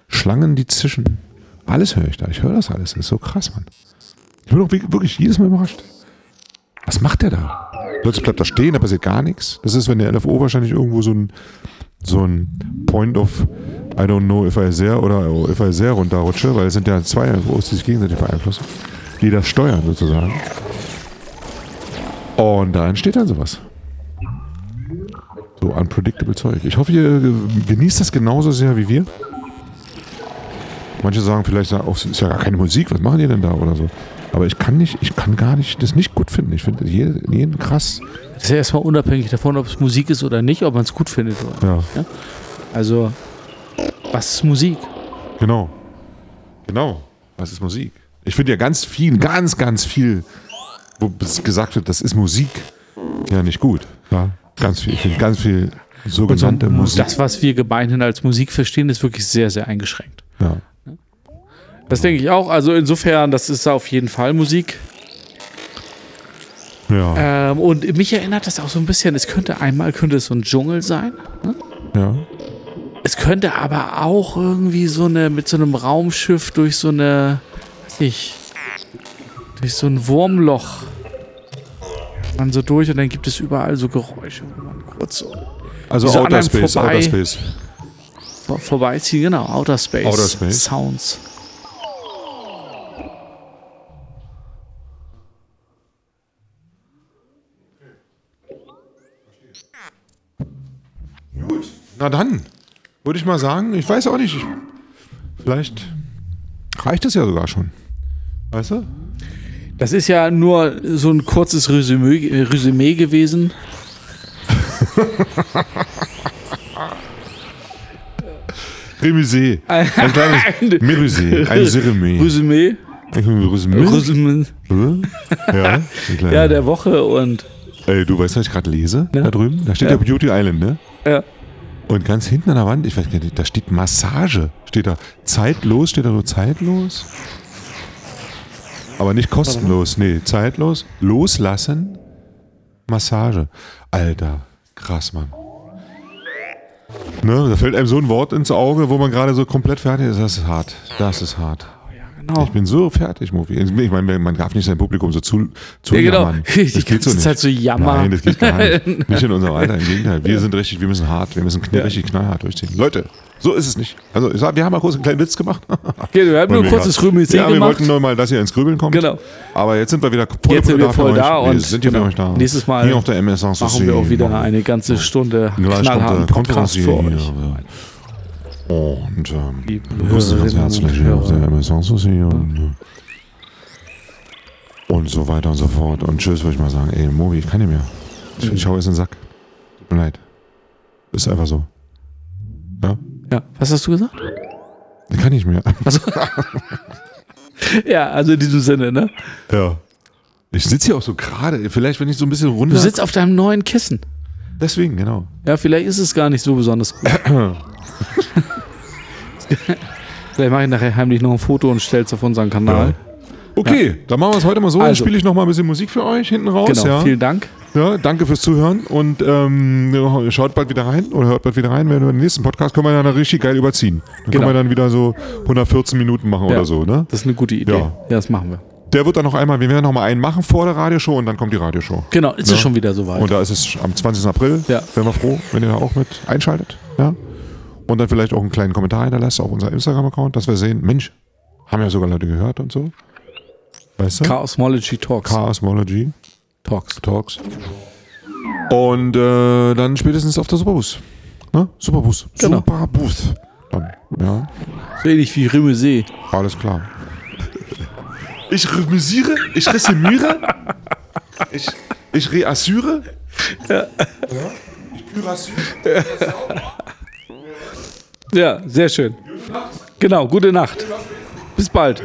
Schlangen, 0.06 0.54
die 0.54 0.66
zischen. 0.66 1.18
Alles 1.66 1.96
höre 1.96 2.06
ich 2.06 2.16
da. 2.16 2.28
Ich 2.28 2.44
höre 2.44 2.52
das 2.52 2.70
alles. 2.70 2.90
Das 2.90 3.00
ist 3.00 3.08
so 3.08 3.18
krass, 3.18 3.52
Mann. 3.54 3.66
Ich 4.44 4.52
bin 4.52 4.62
auch 4.62 4.70
wirklich 4.70 5.18
jedes 5.18 5.40
Mal 5.40 5.46
überrascht. 5.46 5.82
Was 6.84 7.00
macht 7.00 7.22
der 7.22 7.30
da? 7.30 7.72
Plötzlich 8.02 8.22
bleibt 8.22 8.38
er 8.38 8.46
stehen, 8.46 8.74
da 8.74 8.78
passiert 8.78 9.02
gar 9.02 9.20
nichts. 9.22 9.58
Das 9.64 9.74
ist, 9.74 9.88
wenn 9.88 9.98
der 9.98 10.12
LFO 10.12 10.38
wahrscheinlich 10.40 10.70
irgendwo 10.70 11.02
so 11.02 11.10
ein, 11.10 11.32
so 12.08 12.24
ein 12.24 12.48
Point 12.86 13.16
of 13.16 13.46
I 13.98 14.02
don't 14.02 14.26
know 14.26 14.46
if 14.46 14.56
I 14.56 14.70
sehr 14.70 15.02
oder 15.02 15.26
if 15.48 15.60
I 15.60 15.72
sehr 15.72 15.92
runterrutsche, 15.92 16.54
weil 16.54 16.66
es 16.66 16.74
sind 16.74 16.86
ja 16.86 17.02
zwei 17.02 17.28
LFOs, 17.28 17.70
die 17.70 17.76
sich 17.76 17.84
gegenseitig 17.84 18.18
beeinflussen, 18.18 18.64
die 19.22 19.30
das 19.30 19.48
steuern 19.48 19.82
sozusagen. 19.86 20.32
Und 22.36 22.72
da 22.74 22.88
entsteht 22.88 23.16
dann 23.16 23.26
sowas. 23.26 23.58
So 25.62 25.68
unpredictable 25.68 26.34
Zeug. 26.34 26.62
Ich 26.64 26.76
hoffe, 26.76 26.92
ihr 26.92 27.22
genießt 27.66 28.00
das 28.00 28.12
genauso 28.12 28.50
sehr 28.50 28.76
wie 28.76 28.86
wir. 28.88 29.06
Manche 31.02 31.22
sagen 31.22 31.44
vielleicht 31.44 31.72
auch, 31.72 31.96
es 31.96 32.04
ist 32.04 32.20
ja 32.20 32.28
gar 32.28 32.38
keine 32.38 32.58
Musik, 32.58 32.90
was 32.90 33.00
machen 33.00 33.18
die 33.18 33.26
denn 33.26 33.40
da 33.40 33.52
oder 33.52 33.74
so. 33.74 33.88
Aber 34.36 34.44
ich 34.44 34.58
kann 34.58 34.76
nicht, 34.76 34.98
ich 35.00 35.16
kann 35.16 35.34
gar 35.34 35.56
nicht, 35.56 35.82
das 35.82 35.94
nicht 35.96 36.14
gut 36.14 36.30
finden. 36.30 36.52
Ich 36.52 36.62
finde 36.62 36.86
jeden, 36.86 37.32
jeden 37.32 37.58
krass. 37.58 38.02
Das 38.34 38.44
ist 38.44 38.50
ja 38.50 38.56
erstmal 38.56 38.82
unabhängig 38.82 39.30
davon, 39.30 39.56
ob 39.56 39.64
es 39.64 39.80
Musik 39.80 40.10
ist 40.10 40.22
oder 40.22 40.42
nicht, 40.42 40.62
ob 40.62 40.74
man 40.74 40.82
es 40.82 40.92
gut 40.92 41.08
findet 41.08 41.38
oder 41.42 41.66
Ja. 41.66 41.84
Ja? 41.94 42.04
Also, 42.74 43.10
was 44.12 44.34
ist 44.34 44.44
Musik? 44.44 44.76
Genau. 45.40 45.70
Genau. 46.66 47.02
Was 47.38 47.50
ist 47.50 47.62
Musik? 47.62 47.92
Ich 48.24 48.34
finde 48.34 48.52
ja 48.52 48.56
ganz 48.56 48.84
viel, 48.84 49.16
ganz, 49.16 49.56
ganz 49.56 49.86
viel, 49.86 50.22
wo 51.00 51.10
gesagt 51.42 51.74
wird, 51.74 51.88
das 51.88 52.02
ist 52.02 52.14
Musik, 52.14 52.50
ja 53.30 53.42
nicht 53.42 53.58
gut. 53.58 53.86
Ja, 54.10 54.28
ganz 54.56 54.82
viel. 54.82 54.92
Ich 54.92 55.00
finde 55.00 55.16
ganz 55.16 55.38
viel 55.38 55.70
sogenannte 56.04 56.68
Musik. 56.68 56.98
Das, 56.98 57.18
was 57.18 57.40
wir 57.40 57.54
gemeinhin 57.54 58.02
als 58.02 58.22
Musik 58.22 58.52
verstehen, 58.52 58.90
ist 58.90 59.02
wirklich 59.02 59.26
sehr, 59.26 59.48
sehr 59.48 59.66
eingeschränkt. 59.66 60.24
Ja. 60.40 60.58
Das 61.88 62.00
denke 62.00 62.22
ich 62.22 62.30
auch. 62.30 62.48
Also 62.48 62.74
insofern, 62.74 63.30
das 63.30 63.48
ist 63.48 63.66
auf 63.66 63.86
jeden 63.88 64.08
Fall 64.08 64.32
Musik. 64.32 64.78
Ja. 66.88 67.50
Ähm, 67.50 67.58
und 67.58 67.96
mich 67.96 68.12
erinnert 68.12 68.46
das 68.46 68.60
auch 68.60 68.68
so 68.68 68.78
ein 68.78 68.86
bisschen, 68.86 69.14
es 69.14 69.26
könnte 69.26 69.60
einmal 69.60 69.92
könnte 69.92 70.16
es 70.16 70.26
so 70.26 70.34
ein 70.34 70.42
Dschungel 70.42 70.82
sein. 70.82 71.12
ja. 71.94 72.14
Es 73.04 73.16
könnte 73.16 73.54
aber 73.54 74.02
auch 74.02 74.36
irgendwie 74.36 74.88
so 74.88 75.04
eine, 75.04 75.30
mit 75.30 75.46
so 75.46 75.56
einem 75.56 75.76
Raumschiff 75.76 76.50
durch 76.50 76.76
so 76.76 76.88
eine, 76.88 77.40
weiß 77.84 78.00
ich, 78.00 78.34
durch 79.60 79.74
so 79.74 79.86
ein 79.86 80.08
Wurmloch. 80.08 80.78
Man 82.36 82.52
so 82.52 82.62
durch 82.62 82.90
und 82.90 82.96
dann 82.96 83.08
gibt 83.08 83.28
es 83.28 83.38
überall 83.38 83.76
so 83.76 83.88
Geräusche, 83.88 84.42
wo 84.56 84.64
man 84.64 84.84
kurz 84.84 85.18
so 85.18 85.32
Also 85.88 86.08
Outer 86.08 86.42
Space, 86.42 86.72
vorbei. 86.72 86.96
Outer 86.96 87.02
Space. 87.02 87.38
vor, 88.44 88.58
vorbeiziehen. 88.58 89.22
Genau, 89.22 89.46
Outer 89.46 89.78
Space. 89.78 90.04
Outer 90.04 90.28
Space. 90.28 90.64
Sounds. 90.64 91.20
Na 101.98 102.08
dann, 102.10 102.42
würde 103.04 103.18
ich 103.18 103.24
mal 103.24 103.38
sagen, 103.38 103.72
ich 103.74 103.88
weiß 103.88 104.06
auch 104.08 104.18
nicht, 104.18 104.36
ich, 104.36 104.44
vielleicht 105.42 105.86
reicht 106.80 107.04
es 107.04 107.14
ja 107.14 107.24
sogar 107.24 107.48
schon. 107.48 107.70
Weißt 108.52 108.70
du? 108.72 108.84
Das 109.78 109.92
ist 109.92 110.08
ja 110.08 110.30
nur 110.30 110.80
so 110.82 111.10
ein 111.10 111.24
kurzes 111.24 111.68
Resümee, 111.70 112.42
Resümee 112.50 112.94
gewesen. 112.94 113.52
Remusé. 119.02 119.60
Ein 119.68 119.86
kleines 120.12 120.42
Merusé. 120.82 121.46
Ein. 121.48 121.58
Resümee. 121.58 122.16
Ein 122.18 122.22
Resümee. 122.22 122.76
Resümee. 123.86 124.44
Ja, 125.52 125.64
ein 125.74 125.88
kleiner- 126.18 126.32
Ja, 126.32 126.48
der 126.48 126.64
Woche 126.66 127.04
und 127.04 127.44
Ey, 127.86 128.04
du 128.04 128.18
weißt, 128.18 128.36
was 128.36 128.46
ich 128.46 128.52
gerade 128.52 128.68
lese? 128.70 129.08
Ja. 129.14 129.22
Da 129.22 129.30
drüben? 129.30 129.64
Da 129.64 129.74
steht 129.74 129.90
Ja. 129.90 129.96
ja. 129.96 130.02
Beauty 130.02 130.26
Island, 130.26 130.58
ne? 130.58 130.76
Ja. 131.06 131.24
Und 131.88 132.04
ganz 132.04 132.26
hinten 132.26 132.50
an 132.50 132.56
der 132.56 132.66
Wand, 132.66 132.86
ich 132.86 132.96
weiß 132.96 133.10
gar 133.10 133.20
nicht, 133.20 133.38
da 133.38 133.44
steht 133.44 133.70
Massage. 133.70 134.50
Steht 134.64 134.86
da 134.86 134.96
zeitlos, 135.24 135.90
steht 135.90 136.04
da 136.04 136.10
nur 136.10 136.24
zeitlos? 136.24 137.06
Aber 138.98 139.14
nicht 139.14 139.30
kostenlos, 139.30 139.98
nee, 139.98 140.20
zeitlos. 140.24 140.84
Loslassen, 141.00 141.98
Massage. 142.88 143.48
Alter, 143.90 144.40
krass, 144.74 145.12
Mann. 145.12 145.32
Ne? 147.22 147.48
Da 147.50 147.56
fällt 147.56 147.76
einem 147.76 147.86
so 147.86 147.98
ein 147.98 148.08
Wort 148.08 148.32
ins 148.32 148.50
Auge, 148.50 148.88
wo 148.88 148.98
man 148.98 149.10
gerade 149.10 149.34
so 149.34 149.44
komplett 149.44 149.80
fertig 149.80 150.06
ist. 150.06 150.18
Das 150.18 150.38
ist 150.38 150.46
hart. 150.46 150.74
Das 150.98 151.22
ist 151.22 151.38
hart. 151.38 151.66
Genau. 152.26 152.44
Ich 152.44 152.50
bin 152.50 152.66
so 152.66 152.90
fertig, 152.90 153.32
Mofi. 153.32 153.54
Ich 153.54 153.90
meine, 153.90 154.18
man 154.18 154.36
darf 154.36 154.54
nicht 154.54 154.64
sein 154.64 154.76
Publikum 154.78 155.12
so 155.12 155.20
zu, 155.20 155.48
zu 155.82 155.94
Ja, 155.94 156.00
genau. 156.02 156.20
jammern. 156.20 156.42
Die 156.54 156.72
Das 156.72 156.84
geht 156.84 157.02
so 157.02 157.10
nicht. 157.10 157.22
Zeit 157.22 157.38
so 157.38 157.48
jammern. 157.48 157.96
Nein, 157.96 158.10
das 158.10 158.22
geht 158.22 158.38
gar 158.38 158.58
nicht. 158.58 158.86
Nicht 159.08 159.22
in 159.22 159.30
unserem 159.32 159.54
Alter, 159.54 159.74
im 159.74 159.84
Gegenteil. 159.86 160.24
Wir 160.24 160.40
sind 160.40 160.54
richtig, 160.54 160.80
wir 160.80 160.88
müssen 160.88 161.08
hart, 161.08 161.36
wir 161.36 161.44
müssen 161.44 161.62
kn 161.62 161.80
richtig 161.80 162.06
knallhart 162.06 162.42
durchziehen. 162.42 162.70
Leute, 162.76 163.04
so 163.38 163.52
ist 163.52 163.66
es 163.66 163.76
nicht. 163.76 163.96
Also, 164.14 164.32
ich 164.32 164.40
sag, 164.40 164.56
wir 164.56 164.64
haben 164.64 164.72
mal 164.72 164.80
kurz 164.80 164.94
einen 164.94 165.02
kleinen 165.02 165.20
Witz 165.20 165.36
gemacht. 165.36 165.62
Okay, 165.98 166.26
wir 166.26 166.40
haben 166.40 166.52
nur 166.52 166.62
ein 166.62 166.70
kurzes 166.70 167.02
Rühmelsee 167.02 167.36
Ja, 167.38 167.46
wir 167.46 167.54
gemacht. 167.54 167.68
wollten 167.70 167.86
nur 167.86 168.00
mal, 168.00 168.14
dass 168.14 168.30
ihr 168.30 168.40
ins 168.40 168.52
Grübeln 168.52 168.78
kommt. 168.78 168.92
Genau. 168.92 169.18
Aber 169.54 169.76
jetzt 169.76 169.90
sind 169.90 170.02
wir 170.02 170.12
wieder 170.12 170.26
voll 170.26 170.54
Jetzt 170.54 170.66
sind 170.66 170.78
wir 170.78 170.92
voll 170.92 171.14
da 171.14 171.38
und 171.38 171.54
wir 171.54 171.60
sind 171.60 171.82
hier 171.82 171.90
genau. 171.90 172.04
für 172.04 172.08
euch 172.08 172.14
da. 172.14 172.34
Nächstes 172.36 172.66
Mal 172.66 172.86
Hier 172.86 172.96
auf 172.96 173.04
der 173.04 173.16
MSN 173.16 173.52
Machen 173.60 173.86
wir 173.86 173.94
auch 173.96 174.08
wieder 174.08 174.40
eine 174.40 174.62
ganze 174.62 174.96
Stunde 174.98 175.52
knallharten 175.56 176.26
Podcast 176.26 176.78
für 176.78 176.94
euch. 176.98 177.32
Und 178.68 179.30
ähm, 179.32 179.62
Liebe 179.66 179.88
begrüße 179.94 180.36
ganz 180.36 180.54
herzlich 180.54 180.92
hier 180.92 181.14
auf 181.14 181.28
der 181.28 181.38
Hörer. 181.38 181.50
MSN 181.50 182.24
und, 182.24 182.74
äh, 184.88 184.92
und 184.92 185.08
so 185.08 185.28
weiter 185.28 185.50
und 185.50 185.56
so 185.56 185.68
fort. 185.68 186.02
Und 186.02 186.18
tschüss, 186.18 186.42
würde 186.42 186.54
ich 186.54 186.60
mal 186.60 186.70
sagen. 186.70 186.90
Ey, 186.92 187.06
Movi, 187.08 187.38
ich 187.38 187.46
kann 187.46 187.60
nicht 187.60 187.70
mehr. 187.70 187.84
Ich, 188.38 188.52
ich 188.52 188.66
hau 188.66 188.74
jetzt 188.74 188.86
in 188.86 188.92
den 188.92 188.96
Sack. 188.96 189.16
Tut 189.78 189.90
mir 189.92 189.98
leid. 189.98 190.18
Ist 191.12 191.28
einfach 191.28 191.46
so. 191.46 191.64
Ja? 192.82 192.96
Ja, 193.32 193.42
was 193.58 193.72
hast 193.72 193.86
du 193.86 193.92
gesagt? 193.92 194.14
Ich 195.10 195.18
kann 195.18 195.32
nicht 195.32 195.46
mehr. 195.46 195.62
Ja, 197.86 198.10
also 198.10 198.32
in 198.32 198.40
diesem 198.40 198.60
Sinne, 198.60 198.92
ne? 198.92 199.10
Ja. 199.50 199.78
Ich 200.52 200.64
sitze 200.64 200.86
hier 200.86 200.96
auch 200.96 201.02
so 201.02 201.14
gerade. 201.14 201.68
Vielleicht, 201.70 202.00
wenn 202.00 202.08
ich 202.08 202.16
so 202.16 202.24
ein 202.24 202.28
bisschen 202.28 202.50
runter. 202.50 202.74
Du 202.74 202.80
sitzt 202.80 203.00
auf 203.00 203.12
deinem 203.12 203.34
neuen 203.34 203.64
Kissen. 203.64 204.00
Deswegen, 204.60 204.96
genau. 204.96 205.26
Ja, 205.46 205.56
vielleicht 205.56 205.86
ist 205.86 205.98
es 205.98 206.14
gar 206.14 206.30
nicht 206.30 206.42
so 206.42 206.54
besonders 206.54 206.94
gut. 206.94 207.10
vielleicht 210.34 210.50
mache 210.52 210.62
ich 210.64 210.68
nachher 210.68 210.94
heimlich 210.96 211.22
noch 211.22 211.32
ein 211.32 211.38
Foto 211.38 211.70
und 211.70 211.80
stell's 211.80 212.12
auf 212.12 212.22
unseren 212.22 212.50
Kanal. 212.50 212.94
Okay, 213.58 213.96
dann 214.06 214.20
machen 214.20 214.34
wir 214.34 214.38
es 214.38 214.44
heute 214.44 214.60
mal 214.60 214.70
so. 214.70 214.78
Dann 214.78 214.88
Also. 214.88 215.02
spiele 215.04 215.16
ich 215.16 215.24
noch 215.24 215.32
mal 215.32 215.42
ein 215.42 215.48
bisschen 215.48 215.66
Musik 215.66 215.88
für 215.88 216.04
euch 216.04 216.28
hinten 216.28 216.48
raus. 216.48 216.68
Genau, 216.68 216.86
ja. 216.86 217.00
vielen 217.00 217.18
Dank. 217.18 217.48
Ja, 217.74 217.96
danke 217.98 218.24
fürs 218.26 218.40
Zuhören 218.40 218.80
und 218.80 219.22
ähm, 219.26 219.94
schaut 220.30 220.54
bald 220.54 220.68
wieder 220.70 220.86
rein 220.86 221.06
oder 221.12 221.28
hört 221.28 221.42
bald 221.42 221.56
wieder 221.56 221.70
rein. 221.70 221.88
Wenn 221.90 222.00
wir 222.00 222.12
den 222.12 222.20
nächsten 222.20 222.42
Podcast 222.42 222.74
können 222.74 222.86
wir 222.86 223.02
dann 223.02 223.06
richtig 223.14 223.40
geil 223.42 223.56
überziehen. 223.56 224.02
Dann 224.24 224.30
Genau. 224.32 224.44
können 224.44 224.54
wir 224.56 224.62
dann 224.62 224.70
wieder 224.70 224.88
so 224.90 225.14
114 225.42 225.98
Minuten 225.98 226.28
machen 226.30 226.48
Ja. 226.48 226.56
oder 226.56 226.64
so. 226.64 226.84
Ne? 226.84 227.06
Das 227.10 227.20
ist 227.20 227.26
eine 227.26 227.34
gute 227.34 227.54
Idee. 227.54 227.72
Ja. 227.72 227.78
Ja, 227.78 227.92
das 228.16 228.28
machen 228.30 228.50
wir. 228.50 228.60
Der 228.92 229.04
wird 229.04 229.16
dann 229.16 229.24
noch 229.24 229.34
einmal, 229.34 229.58
wir 229.60 229.68
werden 229.68 229.82
noch 229.82 229.92
mal 229.92 230.04
einen 230.04 230.20
machen 230.20 230.42
vor 230.42 230.64
der 230.64 230.76
Radioshow 230.76 231.18
und 231.18 231.26
dann 231.26 231.36
kommt 231.36 231.52
die 231.52 231.56
Radioshow. 231.58 232.04
Genau, 232.10 232.32
ist 232.34 232.48
Ja. 232.48 232.54
es 232.54 232.60
schon 232.60 232.74
wieder 232.74 232.94
soweit. 232.94 233.20
Und 233.20 233.30
da 233.30 233.40
ist 233.40 233.50
es 233.50 233.76
am 233.82 233.94
20. 233.94 234.26
April. 234.26 234.62
Ja. 234.68 234.80
Wären 234.94 235.06
wir 235.06 235.12
froh, 235.12 235.38
wenn 235.52 235.62
ihr 235.62 235.68
da 235.70 235.74
auch 235.76 235.94
mit 235.96 236.06
einschaltet. 236.26 236.78
Ja. 236.98 237.14
Und 237.86 237.98
dann 237.98 238.08
vielleicht 238.08 238.32
auch 238.32 238.40
einen 238.40 238.50
kleinen 238.50 238.72
Kommentar 238.72 239.04
hinterlasst 239.04 239.40
auf 239.40 239.50
unser 239.50 239.70
Instagram-Account, 239.72 240.34
dass 240.36 240.48
wir 240.48 240.56
sehen, 240.56 240.80
Mensch, 240.82 241.12
haben 241.66 241.82
ja 241.82 241.90
sogar 241.90 242.08
Leute 242.08 242.26
gehört 242.26 242.60
und 242.60 242.72
so. 242.72 242.90
Weißt 243.98 244.20
du? 244.20 244.24
Chaosmology 244.24 244.98
Talks. 244.98 245.30
Chaosmology. 245.30 246.10
Talks. 246.64 246.96
Talks. 247.00 247.38
Und 248.70 249.16
äh, 249.16 249.74
dann 249.74 249.96
spätestens 249.96 250.38
auf 250.38 250.46
der 250.48 250.58
Superbus. 250.58 250.98
Ne? 251.52 251.68
Superbus. 251.78 252.26
Genau. 252.38 252.58
Superbus. 252.58 253.34
Dann, 253.70 253.92
ja, 254.20 254.48
So 255.02 255.08
ähnlich 255.08 255.34
wie 255.36 255.46
Rümelsee. 255.46 256.04
alles 256.32 256.58
klar. 256.58 256.82
Ich 258.50 258.72
remisiere, 258.76 259.34
ich 259.54 259.66
resümiere, 259.72 260.38
ich, 261.50 261.66
ich 262.12 262.30
reassure. 262.32 263.02
Ja. 263.68 263.86
Ich 264.94 265.12
kürassure. 265.12 265.56
Ja, 265.84 266.02
sehr 268.66 268.88
schön. 268.90 269.14
Genau, 269.98 270.28
gute 270.28 270.52
Nacht. 270.52 270.84
Bis 271.56 271.70
bald. 271.70 272.02